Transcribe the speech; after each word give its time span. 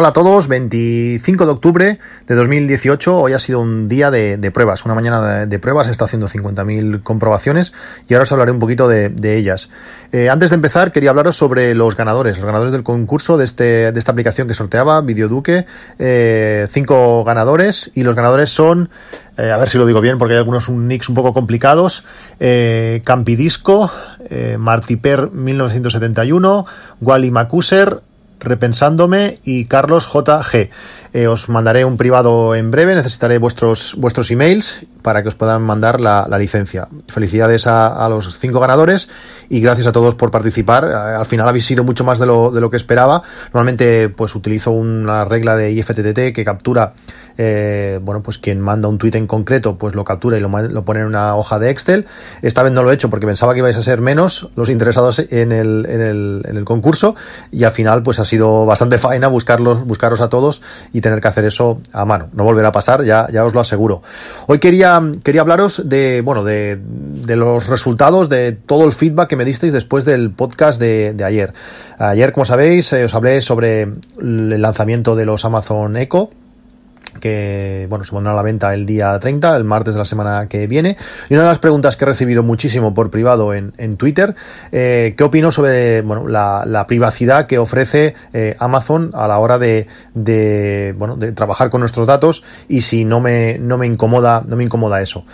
Hola 0.00 0.10
a 0.10 0.12
todos, 0.12 0.46
25 0.46 1.44
de 1.44 1.50
octubre 1.50 1.98
de 2.28 2.34
2018. 2.36 3.18
Hoy 3.18 3.32
ha 3.32 3.40
sido 3.40 3.58
un 3.58 3.88
día 3.88 4.12
de, 4.12 4.50
pruebas, 4.52 4.84
una 4.84 4.94
mañana 4.94 5.44
de, 5.44 5.58
pruebas. 5.58 5.88
He 5.88 5.90
estado 5.90 6.04
haciendo 6.04 6.28
50.000 6.28 7.02
comprobaciones 7.02 7.72
y 8.06 8.14
ahora 8.14 8.22
os 8.22 8.30
hablaré 8.30 8.52
un 8.52 8.60
poquito 8.60 8.86
de, 8.86 9.36
ellas. 9.36 9.70
Eh, 10.12 10.30
antes 10.30 10.50
de 10.50 10.54
empezar, 10.54 10.92
quería 10.92 11.10
hablaros 11.10 11.36
sobre 11.36 11.74
los 11.74 11.96
ganadores, 11.96 12.36
los 12.36 12.44
ganadores 12.44 12.70
del 12.70 12.84
concurso 12.84 13.36
de, 13.38 13.44
este, 13.44 13.90
de 13.90 13.98
esta 13.98 14.12
aplicación 14.12 14.46
que 14.46 14.54
sorteaba, 14.54 15.00
Videoduque. 15.00 15.66
Eh, 15.98 16.68
cinco 16.70 17.24
ganadores 17.24 17.90
y 17.92 18.04
los 18.04 18.14
ganadores 18.14 18.50
son. 18.50 18.90
Eh, 19.36 19.50
a 19.50 19.56
ver 19.56 19.68
si 19.68 19.78
lo 19.78 19.86
digo 19.86 20.00
bien 20.00 20.16
porque 20.18 20.34
hay 20.34 20.38
algunos 20.38 20.68
nicks 20.68 21.08
un 21.08 21.16
poco 21.16 21.34
complicados. 21.34 22.04
Campidisco, 22.38 23.90
Martiper 24.58 25.32
1971, 25.32 26.66
Wally 27.00 27.32
Macuser, 27.32 28.02
Repensándome 28.40 29.38
y 29.44 29.66
Carlos 29.66 30.08
JG. 30.12 30.70
Eh, 31.12 31.26
os 31.26 31.48
mandaré 31.48 31.84
un 31.84 31.96
privado 31.96 32.54
en 32.54 32.70
breve, 32.70 32.94
necesitaré 32.94 33.38
vuestros, 33.38 33.94
vuestros 33.96 34.30
emails 34.30 34.86
para 35.02 35.22
que 35.22 35.28
os 35.28 35.34
puedan 35.34 35.62
mandar 35.62 36.00
la, 36.00 36.26
licencia. 36.38 36.88
Felicidades 37.08 37.66
a, 37.66 38.08
los 38.08 38.38
cinco 38.38 38.60
ganadores 38.60 39.08
y 39.48 39.60
gracias 39.60 39.86
a 39.86 39.92
todos 39.92 40.14
por 40.14 40.30
participar. 40.30 40.84
Eh, 40.84 40.94
al 40.94 41.26
final 41.26 41.48
habéis 41.48 41.66
sido 41.66 41.84
mucho 41.84 42.04
más 42.04 42.18
de 42.18 42.26
lo, 42.26 42.50
de 42.50 42.60
lo 42.60 42.70
que 42.70 42.76
esperaba. 42.76 43.22
Normalmente 43.52 44.08
pues 44.08 44.34
utilizo 44.34 44.70
una 44.70 45.24
regla 45.24 45.56
de 45.56 45.72
IFTTT 45.72 46.34
que 46.34 46.44
captura, 46.44 46.94
eh, 47.36 48.00
bueno, 48.02 48.22
pues 48.22 48.38
quien 48.38 48.60
manda 48.60 48.88
un 48.88 48.98
tweet 48.98 49.14
en 49.14 49.26
concreto, 49.26 49.78
pues 49.78 49.94
lo 49.94 50.04
captura 50.04 50.38
y 50.38 50.40
lo, 50.40 50.48
lo, 50.48 50.84
pone 50.84 51.00
en 51.00 51.06
una 51.06 51.36
hoja 51.36 51.58
de 51.58 51.70
Excel. 51.70 52.06
Esta 52.42 52.62
vez 52.62 52.72
no 52.72 52.82
lo 52.82 52.90
he 52.90 52.94
hecho 52.94 53.10
porque 53.10 53.26
pensaba 53.26 53.52
que 53.54 53.60
ibais 53.60 53.76
a 53.76 53.82
ser 53.82 54.00
menos 54.00 54.50
los 54.56 54.68
interesados 54.68 55.18
en 55.18 55.52
el, 55.52 55.86
en 55.88 56.00
el, 56.00 56.42
en 56.48 56.56
el 56.56 56.64
concurso 56.64 57.14
y 57.50 57.64
al 57.64 57.72
final 57.72 58.02
pues 58.02 58.18
ha 58.18 58.24
sido 58.24 58.66
bastante 58.66 58.98
faena 58.98 59.28
buscarlos, 59.28 59.84
buscaros 59.84 60.20
a 60.20 60.28
todos 60.28 60.60
y 60.92 61.00
tener 61.00 61.20
que 61.20 61.28
hacer 61.28 61.44
eso 61.44 61.80
a 61.92 62.04
mano. 62.04 62.28
No 62.32 62.44
volverá 62.44 62.68
a 62.68 62.72
pasar, 62.72 63.04
ya, 63.04 63.26
ya 63.32 63.44
os 63.44 63.54
lo 63.54 63.60
aseguro. 63.60 64.02
Hoy 64.46 64.58
quería, 64.58 64.87
quería 65.22 65.40
hablaros 65.40 65.88
de, 65.88 66.20
bueno, 66.22 66.44
de, 66.44 66.78
de 66.80 67.36
los 67.36 67.66
resultados, 67.66 68.28
de 68.28 68.52
todo 68.52 68.84
el 68.84 68.92
feedback 68.92 69.28
que 69.28 69.36
me 69.36 69.44
disteis 69.44 69.72
después 69.72 70.04
del 70.04 70.30
podcast 70.30 70.80
de, 70.80 71.12
de 71.14 71.24
ayer. 71.24 71.52
Ayer, 71.98 72.32
como 72.32 72.44
sabéis, 72.44 72.92
eh, 72.92 73.04
os 73.04 73.14
hablé 73.14 73.42
sobre 73.42 73.82
el 74.20 74.62
lanzamiento 74.62 75.16
de 75.16 75.26
los 75.26 75.44
Amazon 75.44 75.96
Echo 75.96 76.30
que 77.18 77.86
bueno, 77.88 78.04
se 78.04 78.10
pondrá 78.10 78.32
a 78.32 78.36
la 78.36 78.42
venta 78.42 78.74
el 78.74 78.86
día 78.86 79.18
30, 79.18 79.56
el 79.56 79.64
martes 79.64 79.94
de 79.94 79.98
la 79.98 80.04
semana 80.04 80.48
que 80.48 80.66
viene. 80.66 80.96
Y 81.28 81.34
una 81.34 81.42
de 81.42 81.48
las 81.48 81.58
preguntas 81.58 81.96
que 81.96 82.04
he 82.04 82.06
recibido 82.06 82.42
muchísimo 82.42 82.94
por 82.94 83.10
privado 83.10 83.54
en, 83.54 83.72
en 83.78 83.96
Twitter, 83.96 84.34
eh, 84.72 85.14
¿qué 85.16 85.24
opino 85.24 85.52
sobre 85.52 86.02
bueno, 86.02 86.28
la, 86.28 86.64
la 86.66 86.86
privacidad 86.86 87.46
que 87.46 87.58
ofrece 87.58 88.14
eh, 88.32 88.56
Amazon 88.58 89.10
a 89.14 89.28
la 89.28 89.38
hora 89.38 89.58
de, 89.58 89.86
de, 90.14 90.94
bueno, 90.96 91.16
de 91.16 91.32
trabajar 91.32 91.70
con 91.70 91.80
nuestros 91.80 92.06
datos 92.06 92.42
y 92.68 92.82
si 92.82 93.04
no 93.04 93.20
me, 93.20 93.58
no 93.58 93.78
me 93.78 93.86
incomoda, 93.86 94.42
no 94.46 94.56
me 94.56 94.64
incomoda 94.64 95.00
eso? 95.00 95.24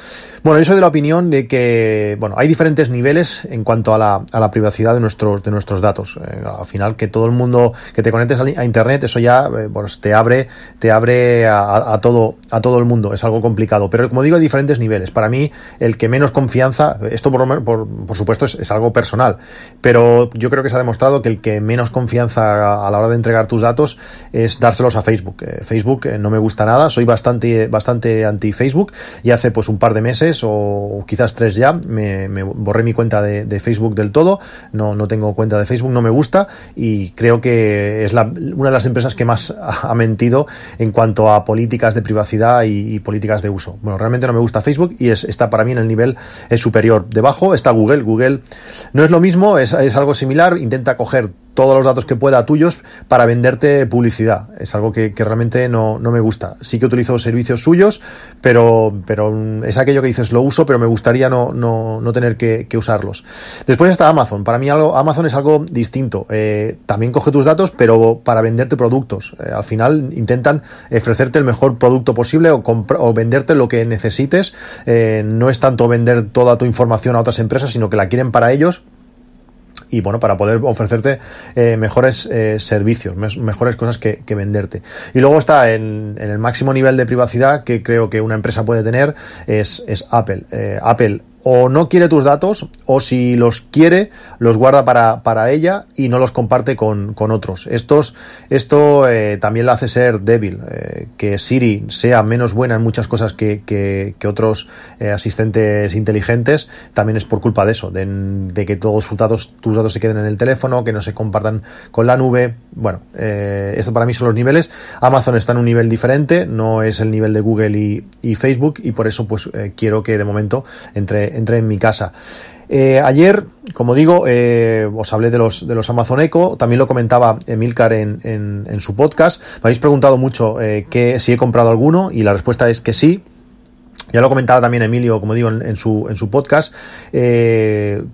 Bueno, 0.43 0.59
yo 0.59 0.67
soy 0.67 0.75
de 0.75 0.83
la 0.83 0.89
opinión 0.89 1.31
de 1.31 1.49
que 1.49 2.17
bueno, 2.21 2.37
hay 2.39 2.49
diferentes 2.49 2.91
niveles 2.91 3.47
en 3.47 3.65
cuanto 3.65 3.95
a 3.95 3.99
la, 3.99 4.25
a 4.31 4.41
la 4.41 4.51
privacidad 4.51 4.93
de 4.93 5.01
nuestros, 5.01 5.43
de 5.43 5.51
nuestros 5.51 5.81
datos. 5.81 6.19
Eh, 6.23 6.45
al 6.45 6.67
final, 6.67 6.97
que 6.97 7.09
todo 7.09 7.27
el 7.27 7.33
mundo 7.33 7.73
que 7.95 8.03
te 8.03 8.11
conectes 8.11 8.39
a, 8.41 8.65
internet, 8.65 9.05
eso 9.05 9.19
ya 9.19 9.49
pues, 9.73 10.01
te 10.01 10.13
abre, 10.13 10.49
te 10.79 10.91
abre 10.91 11.47
a 11.47 11.74
a, 11.77 12.01
todo, 12.01 12.37
a 12.51 12.61
todo 12.61 12.79
el 12.79 12.85
mundo. 12.85 13.15
Es 13.15 13.25
algo 13.25 13.41
complicado. 13.41 13.91
Pero 13.91 14.09
como 14.09 14.23
digo, 14.23 14.37
hay 14.37 14.43
diferentes 14.43 14.79
niveles. 14.79 15.11
Para 15.11 15.29
mí, 15.29 15.51
el 15.81 15.97
que 15.97 16.09
menos 16.09 16.31
confianza, 16.31 16.99
esto 17.11 17.31
por, 17.31 17.65
por, 17.65 17.87
por 17.87 18.17
supuesto 18.17 18.45
es, 18.45 18.71
algo 18.71 18.93
personal, 18.93 19.39
pero 19.81 20.31
yo 20.35 20.51
creo 20.51 20.63
que 20.63 20.69
se 20.69 20.77
ha 20.77 20.79
demostrado 20.79 21.23
que 21.23 21.29
el 21.29 21.41
que 21.41 21.61
menos 21.61 21.91
confianza 21.91 22.87
a, 22.87 22.91
la 22.91 22.99
hora 22.99 23.09
de 23.09 23.17
entregar 23.17 23.47
tus 23.47 23.63
datos 23.63 23.99
es 24.33 24.59
dárselos 24.59 24.97
a 24.97 25.03
Facebook. 25.03 25.37
Eh, 25.43 25.63
Facebook 25.63 26.07
eh, 26.07 26.19
no 26.19 26.31
me 26.31 26.39
gusta 26.39 26.65
nada, 26.65 26.91
soy 26.91 27.05
bastante, 27.05 27.69
bastante 27.69 28.25
anti 28.25 28.53
Facebook 28.53 28.93
y 29.23 29.31
hace 29.31 29.51
pues 29.51 29.69
un 29.69 29.79
par 29.79 29.95
de 29.95 30.01
meses 30.01 30.41
o 30.43 31.05
quizás 31.07 31.35
tres 31.35 31.55
ya 31.55 31.79
me, 31.89 32.29
borré 32.43 32.83
mi 32.83 32.93
cuenta 32.93 33.23
de, 33.23 33.61
Facebook 33.61 33.95
del 33.95 34.11
todo. 34.11 34.41
No, 34.73 34.95
no 34.95 35.09
tengo 35.09 35.35
cuenta 35.35 35.59
de 35.59 35.65
Facebook, 35.65 35.91
no 35.91 36.03
me 36.03 36.11
gusta 36.11 36.49
y 36.75 37.11
creo 37.11 37.41
que 37.41 38.05
es 38.05 38.13
la, 38.13 38.31
una 38.55 38.71
de 38.71 38.75
las 38.75 38.87
empresas 38.87 39.15
que 39.15 39.25
más 39.25 39.55
ha 39.61 39.95
mentido 39.95 40.47
en 40.79 40.91
cuanto 40.91 41.31
a 41.31 41.45
políticas 41.55 41.95
de 41.95 42.03
privacidad 42.03 42.65
y, 42.65 42.99
políticas 42.99 43.41
de 43.41 43.49
uso. 43.49 43.79
Bueno, 43.81 43.97
realmente 43.97 44.27
no 44.27 44.33
me 44.33 44.41
gusta 44.41 44.61
Facebook 44.61 44.97
y 44.99 45.11
es, 45.11 45.23
está 45.23 45.51
para 45.51 45.65
mí 45.65 45.71
en 45.71 45.79
el 45.79 45.87
nivel 45.87 46.17
superior. 46.57 47.07
Debajo 47.09 47.55
está 47.55 47.71
Google. 47.71 48.03
Google 48.03 48.41
no 48.93 49.05
es 49.05 49.13
lo 49.13 49.21
mismo, 49.21 49.57
es, 49.59 49.73
es 49.73 49.95
algo 49.95 50.15
similar, 50.15 50.59
intenta 50.59 50.97
coger 50.97 51.31
todos 51.55 51.77
los 51.77 51.85
datos 51.85 52.05
que 52.05 52.17
pueda 52.17 52.45
tuyos 52.47 52.79
para 53.09 53.27
venderte 53.27 53.87
publicidad. 53.87 54.51
Es 54.59 54.75
algo 54.75 54.93
que, 54.93 55.13
realmente 55.17 55.69
no, 55.69 55.99
me 55.99 56.21
gusta. 56.21 56.57
Sí 56.61 56.79
que 56.79 56.87
utilizo 56.87 57.19
servicios 57.19 57.63
suyos, 57.63 58.01
pero, 58.41 58.93
pero 59.07 59.65
es 59.65 59.79
aquello 59.79 60.03
que 60.03 60.09
dices, 60.09 60.33
lo 60.33 60.43
uso, 60.43 60.67
pero 60.67 60.79
me 60.79 60.87
gustaría 60.87 61.31
no, 61.31 61.53
no, 61.53 62.13
tener 62.13 62.37
que, 62.37 62.69
usarlos. 62.75 63.25
Después 63.67 63.91
está 63.93 64.09
Amazon. 64.09 64.43
Para 64.43 64.59
mí 64.59 64.69
Amazon 64.69 65.27
es 65.27 65.35
algo 65.35 65.65
distinto. 65.71 66.27
Eh, 66.29 66.77
también 66.87 67.13
coge 67.13 67.31
tus 67.31 67.45
datos, 67.45 67.71
pero 67.71 68.21
para 68.25 68.41
venderte 68.41 68.77
productos. 68.77 69.37
Eh, 69.39 69.51
al 69.55 69.65
final 69.65 70.13
intentan 70.17 70.63
ofrecerte 70.91 71.39
el 71.39 71.45
mejor 71.45 71.79
producto 71.79 72.15
posible 72.15 72.51
o, 72.51 72.63
o 72.65 73.15
venderte 73.15 73.55
lo 73.55 73.69
que 73.69 73.85
necesites. 73.85 74.55
Eh, 74.87 75.23
no 75.25 75.51
es 75.51 75.61
tanto 75.61 75.87
vender 75.87 76.31
toda 76.31 76.59
tu 76.59 76.65
información 76.65 77.15
a 77.15 77.21
otras 77.21 77.39
empresas, 77.39 77.71
sino 77.71 77.89
que 77.89 77.97
la 77.97 78.09
quieren 78.09 78.33
para 78.33 78.53
ellos 78.53 78.83
y 79.95 80.01
bueno, 80.01 80.19
para 80.19 80.37
poder 80.37 80.61
ofrecerte 80.63 81.19
eh, 81.55 81.77
mejores 81.77 82.27
eh, 82.27 82.59
servicios, 82.59 83.15
mejores 83.37 83.77
cosas 83.77 83.99
que, 83.99 84.35
venderte. 84.35 84.83
Y 85.15 85.21
luego 85.21 85.39
está 85.39 85.73
en, 85.73 86.17
el 86.19 86.39
máximo 86.39 86.73
nivel 86.73 86.97
de 86.97 87.07
privacidad 87.07 87.63
que 87.63 87.83
creo 87.85 88.11
que 88.11 88.21
una 88.21 88.35
empresa 88.35 88.65
puede 88.65 88.83
tener 88.83 89.15
es, 89.47 89.85
es 89.87 90.05
Apple. 90.11 90.43
Eh, 90.51 90.81
Apple 90.83 91.21
o 91.45 91.69
no 91.69 91.89
quiere 91.89 92.09
tus 92.09 92.25
datos 92.25 92.69
o 92.87 93.01
si 93.01 93.37
los 93.37 93.61
quiere 93.61 94.11
los 94.39 94.57
guarda 94.57 94.85
para, 94.85 95.23
para 95.23 95.51
ella 95.51 95.85
y 95.95 96.09
no 96.09 96.19
los 96.19 96.33
comparte 96.33 96.75
con, 96.75 97.13
con 97.13 97.31
otros. 97.31 97.69
Estos, 97.71 98.15
esto 98.51 99.09
eh, 99.09 99.37
también 99.37 99.67
la 99.67 99.73
hace 99.73 99.89
ser 99.89 100.23
débil, 100.23 100.61
eh, 100.71 101.09
que 101.19 101.39
Siri 101.39 101.85
sea 101.89 102.23
menos 102.23 102.55
buena 102.55 102.77
en 102.77 102.83
muchas 102.83 103.09
cosas 103.09 103.35
que, 103.35 103.63
que, 103.65 104.15
otros 104.25 104.69
eh, 105.01 105.11
asistentes 105.11 105.95
inteligentes, 105.95 106.69
también 106.95 107.19
es 107.19 107.27
por 107.27 107.43
culpa 107.43 107.67
de 107.67 107.73
eso, 107.73 107.91
de, 107.91 108.65
que 108.67 108.77
todos 108.77 109.07
tus 109.07 109.19
datos, 109.19 109.55
tus 109.61 109.77
datos 109.77 109.93
se 109.93 110.01
queden 110.01 110.17
en 110.17 110.25
el 110.25 110.39
teléfono, 110.39 110.83
que 110.83 110.95
no 110.95 111.03
se 111.03 111.13
compartan 111.13 111.63
con 111.91 112.07
la 112.07 112.17
nube. 112.17 112.55
Bueno, 112.73 113.03
esto 113.15 113.93
para 113.93 114.07
mí 114.07 114.15
son 114.15 114.29
los 114.29 114.35
niveles. 114.35 114.71
Amazon 115.03 115.37
está 115.37 115.53
en 115.53 115.59
un 115.59 115.67
nivel 115.67 115.91
diferente, 115.91 116.47
no 116.47 116.83
es 116.83 117.01
el 117.01 117.11
nivel 117.11 117.35
de 117.35 117.41
Google 117.41 117.79
y, 117.79 118.07
y 118.23 118.35
Facebook 118.35 118.81
y 118.83 118.93
por 118.93 119.07
eso 119.07 119.29
pues 119.29 119.51
quiero 119.77 120.03
que 120.03 120.17
de 120.17 120.25
momento 120.25 120.65
entre 120.95 121.34
entré 121.35 121.59
en 121.59 121.69
mi 121.69 121.79
casa. 121.79 122.13
Eh, 122.69 123.01
ayer, 123.01 123.45
como 123.75 123.95
digo, 123.95 124.25
eh, 124.27 124.89
os 124.93 125.13
hablé 125.13 125.31
de 125.31 125.39
los, 125.39 125.67
de 125.67 125.75
los 125.75 125.89
Amazon 125.91 126.21
Echo, 126.21 126.57
también 126.59 126.79
lo 126.79 126.87
comentaba 126.87 127.39
Emilcar 127.47 127.93
en, 127.93 128.21
en, 128.23 128.81
su 128.81 128.97
podcast. 128.97 129.41
Me 129.43 129.69
habéis 129.69 129.79
preguntado 129.79 130.17
mucho 130.17 130.61
eh, 130.61 130.87
que 130.89 131.19
si 131.21 131.33
he 131.33 131.37
comprado 131.37 131.71
alguno 131.71 132.11
y 132.11 132.23
la 132.23 132.33
respuesta 132.33 132.69
es 132.69 132.81
que 132.81 132.93
sí. 132.93 133.23
Ya 134.13 134.21
lo 134.21 134.29
comentaba 134.29 134.61
también 134.61 134.83
Emilio, 134.83 135.19
como 135.19 135.35
digo, 135.35 135.49
en, 135.49 135.77
su, 135.77 136.07
en 136.09 136.15
su 136.15 136.31
podcast. 136.31 136.73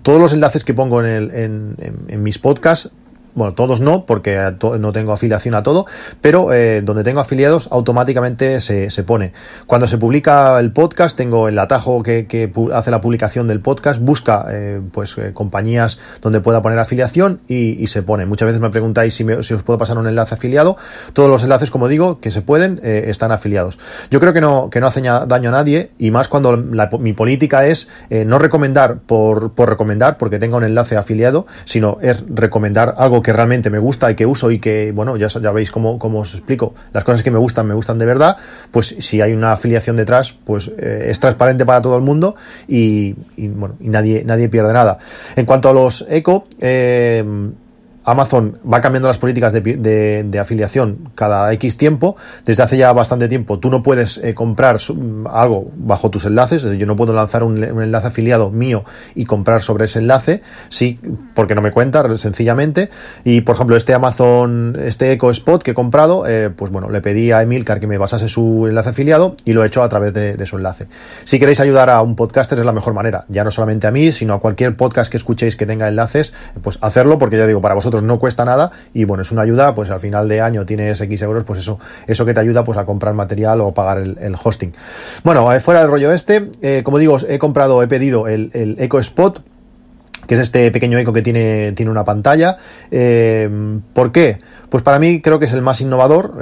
todos 0.01 0.21
los 0.21 0.33
enlaces 0.33 0.63
que 0.63 0.73
pongo 0.73 1.03
en, 1.03 1.75
en 2.07 2.23
mis 2.23 2.39
podcasts 2.39 2.91
bueno, 3.35 3.53
todos 3.53 3.79
no, 3.79 4.05
porque 4.05 4.53
no 4.79 4.91
tengo 4.91 5.13
afiliación 5.13 5.55
a 5.55 5.63
todo, 5.63 5.85
pero 6.21 6.53
eh, 6.53 6.81
donde 6.83 7.03
tengo 7.03 7.19
afiliados 7.19 7.69
automáticamente 7.71 8.61
se, 8.61 8.89
se, 8.91 9.03
pone. 9.03 9.33
Cuando 9.67 9.87
se 9.87 9.97
publica 9.97 10.59
el 10.59 10.71
podcast, 10.71 11.15
tengo 11.15 11.47
el 11.47 11.57
atajo 11.59 12.03
que, 12.03 12.51
hace 12.73 12.91
la 12.91 13.01
publicación 13.01 13.47
del 13.47 13.61
podcast, 13.61 14.01
busca 14.01 14.45
eh, 14.49 14.81
pues 14.91 15.17
eh, 15.17 15.31
compañías 15.33 15.97
donde 16.21 16.41
pueda 16.41 16.61
poner 16.61 16.79
afiliación 16.79 17.41
y, 17.47 17.81
y, 17.81 17.87
se 17.87 18.03
pone. 18.03 18.25
Muchas 18.25 18.47
veces 18.47 18.61
me 18.61 18.69
preguntáis 18.69 19.13
si, 19.13 19.23
me, 19.23 19.43
si, 19.43 19.53
os 19.53 19.63
puedo 19.63 19.79
pasar 19.79 19.97
un 19.97 20.07
enlace 20.07 20.35
afiliado. 20.35 20.77
Todos 21.13 21.29
los 21.29 21.43
enlaces, 21.43 21.71
como 21.71 21.87
digo, 21.87 22.19
que 22.19 22.31
se 22.31 22.41
pueden, 22.41 22.79
están 22.83 23.31
afiliados. 23.31 23.79
Yo 24.09 24.19
creo 24.19 24.33
que 24.33 24.41
no, 24.41 24.69
que 24.69 24.79
no 24.79 24.87
hace 24.87 25.01
daño 25.01 25.49
a 25.49 25.51
nadie 25.51 25.91
y 25.97 26.11
más 26.11 26.27
cuando 26.27 26.57
mi 26.57 27.13
política 27.13 27.65
es 27.65 27.89
no 28.09 28.39
recomendar 28.39 28.99
por, 28.99 29.53
por 29.53 29.69
recomendar, 29.69 30.17
porque 30.17 30.39
tenga 30.39 30.57
un 30.57 30.63
enlace 30.63 30.97
afiliado, 30.97 31.45
sino 31.65 31.97
es 32.01 32.23
recomendar 32.27 32.95
algo 32.97 33.20
que 33.21 33.33
realmente 33.33 33.69
me 33.69 33.79
gusta 33.79 34.11
y 34.11 34.15
que 34.15 34.25
uso 34.25 34.51
y 34.51 34.59
que, 34.59 34.91
bueno, 34.91 35.17
ya, 35.17 35.27
ya 35.27 35.51
veis 35.51 35.71
cómo, 35.71 35.99
cómo 35.99 36.19
os 36.19 36.33
explico, 36.33 36.73
las 36.93 37.03
cosas 37.03 37.23
que 37.23 37.31
me 37.31 37.39
gustan, 37.39 37.67
me 37.67 37.73
gustan 37.73 37.99
de 37.99 38.05
verdad, 38.05 38.37
pues 38.71 38.95
si 38.99 39.21
hay 39.21 39.33
una 39.33 39.53
afiliación 39.53 39.95
detrás, 39.95 40.33
pues 40.45 40.71
eh, 40.77 41.05
es 41.07 41.19
transparente 41.19 41.65
para 41.65 41.81
todo 41.81 41.95
el 41.95 42.01
mundo 42.01 42.35
y, 42.67 43.13
bueno, 43.37 43.75
y 43.79 43.89
nadie, 43.89 44.23
nadie 44.25 44.49
pierde 44.49 44.73
nada. 44.73 44.99
En 45.35 45.45
cuanto 45.45 45.69
a 45.69 45.73
los 45.73 46.05
eco, 46.09 46.47
eh, 46.59 47.23
Amazon 48.03 48.59
va 48.71 48.81
cambiando 48.81 49.07
las 49.07 49.17
políticas 49.17 49.53
de, 49.53 50.37
afiliación 50.39 51.11
cada 51.15 51.51
X 51.53 51.77
tiempo. 51.77 52.15
Desde 52.45 52.63
hace 52.63 52.77
ya 52.77 52.91
bastante 52.93 53.27
tiempo 53.27 53.59
tú 53.59 53.69
no 53.69 53.83
puedes 53.83 54.17
eh, 54.17 54.33
comprar 54.33 54.79
algo 55.29 55.71
bajo 55.75 56.09
tus 56.09 56.25
enlaces. 56.25 56.63
Yo 56.77 56.85
no 56.85 56.95
puedo 56.95 57.13
lanzar 57.13 57.43
un, 57.43 57.63
enlace 57.63 58.07
afiliado 58.07 58.49
mío 58.49 58.83
y 59.15 59.25
comprar 59.25 59.61
sobre 59.61 59.85
ese 59.85 59.99
enlace. 59.99 60.41
Sí, 60.69 60.99
porque 61.35 61.55
no 61.55 61.61
me 61.61 61.71
cuenta, 61.71 62.03
sencillamente. 62.17 62.89
Y 63.23 63.41
por 63.41 63.55
ejemplo, 63.55 63.75
este 63.75 63.93
Amazon, 63.93 64.77
este 64.83 65.11
Eco 65.11 65.29
Spot 65.29 65.61
que 65.61 65.71
he 65.71 65.73
comprado, 65.73 66.25
eh, 66.27 66.49
pues 66.49 66.71
bueno, 66.71 66.89
le 66.89 67.01
pedí 67.01 67.31
a 67.31 67.41
Emilcar 67.41 67.79
que 67.79 67.87
me 67.87 67.97
basase 67.97 68.27
su 68.27 68.65
enlace 68.67 68.89
afiliado 68.89 69.35
y 69.45 69.53
lo 69.53 69.63
he 69.63 69.67
hecho 69.67 69.83
a 69.83 69.89
través 69.89 70.13
de, 70.13 70.45
su 70.45 70.57
enlace. 70.57 70.87
Si 71.23 71.39
queréis 71.39 71.59
ayudar 71.59 71.89
a 71.89 72.01
un 72.01 72.15
podcaster 72.15 72.57
es 72.57 72.65
la 72.65 72.73
mejor 72.73 72.93
manera. 72.93 73.25
Ya 73.29 73.43
no 73.43 73.51
solamente 73.51 73.85
a 73.85 73.91
mí, 73.91 74.11
sino 74.11 74.33
a 74.33 74.39
cualquier 74.39 74.75
podcast 74.75 75.11
que 75.11 75.17
escuchéis 75.17 75.55
que 75.55 75.65
tenga 75.65 75.87
enlaces, 75.87 76.33
pues 76.61 76.79
hacerlo 76.81 77.19
porque 77.19 77.37
ya 77.37 77.45
digo, 77.45 77.61
para 77.61 77.75
vosotros 77.75 77.90
no 77.99 78.19
cuesta 78.19 78.45
nada 78.45 78.71
y 78.93 79.03
bueno, 79.03 79.23
es 79.23 79.31
una 79.31 79.41
ayuda, 79.41 79.75
pues 79.75 79.89
al 79.89 79.99
final 79.99 80.29
de 80.29 80.39
año 80.39 80.65
tienes 80.65 81.01
X 81.01 81.21
euros, 81.23 81.43
pues 81.43 81.59
eso, 81.59 81.79
eso 82.07 82.25
que 82.25 82.33
te 82.33 82.39
ayuda 82.39 82.63
pues 82.63 82.77
a 82.77 82.85
comprar 82.85 83.13
material 83.13 83.59
o 83.59 83.73
pagar 83.73 83.97
el, 83.97 84.35
hosting. 84.41 84.73
Bueno, 85.23 85.51
eh, 85.51 85.59
fuera 85.59 85.81
del 85.81 85.89
rollo 85.89 86.13
este, 86.13 86.49
eh, 86.61 86.81
como 86.83 86.97
digo, 86.99 87.17
he 87.27 87.39
comprado, 87.39 87.83
he 87.83 87.87
pedido 87.87 88.27
el, 88.27 88.51
el 88.53 88.75
Eco 88.79 88.99
Spot, 88.99 89.41
que 90.27 90.35
es 90.35 90.39
este 90.39 90.71
pequeño 90.71 90.97
eco 90.97 91.11
que 91.11 91.23
tiene, 91.23 91.73
tiene 91.73 91.91
una 91.91 92.05
pantalla. 92.05 92.57
Eh, 92.91 93.49
¿Por 93.93 94.11
qué? 94.11 94.39
Pues 94.69 94.83
para 94.83 94.99
mí 94.99 95.21
creo 95.21 95.39
que 95.39 95.45
es 95.45 95.53
el 95.53 95.61
más 95.61 95.81
innovador. 95.81 96.35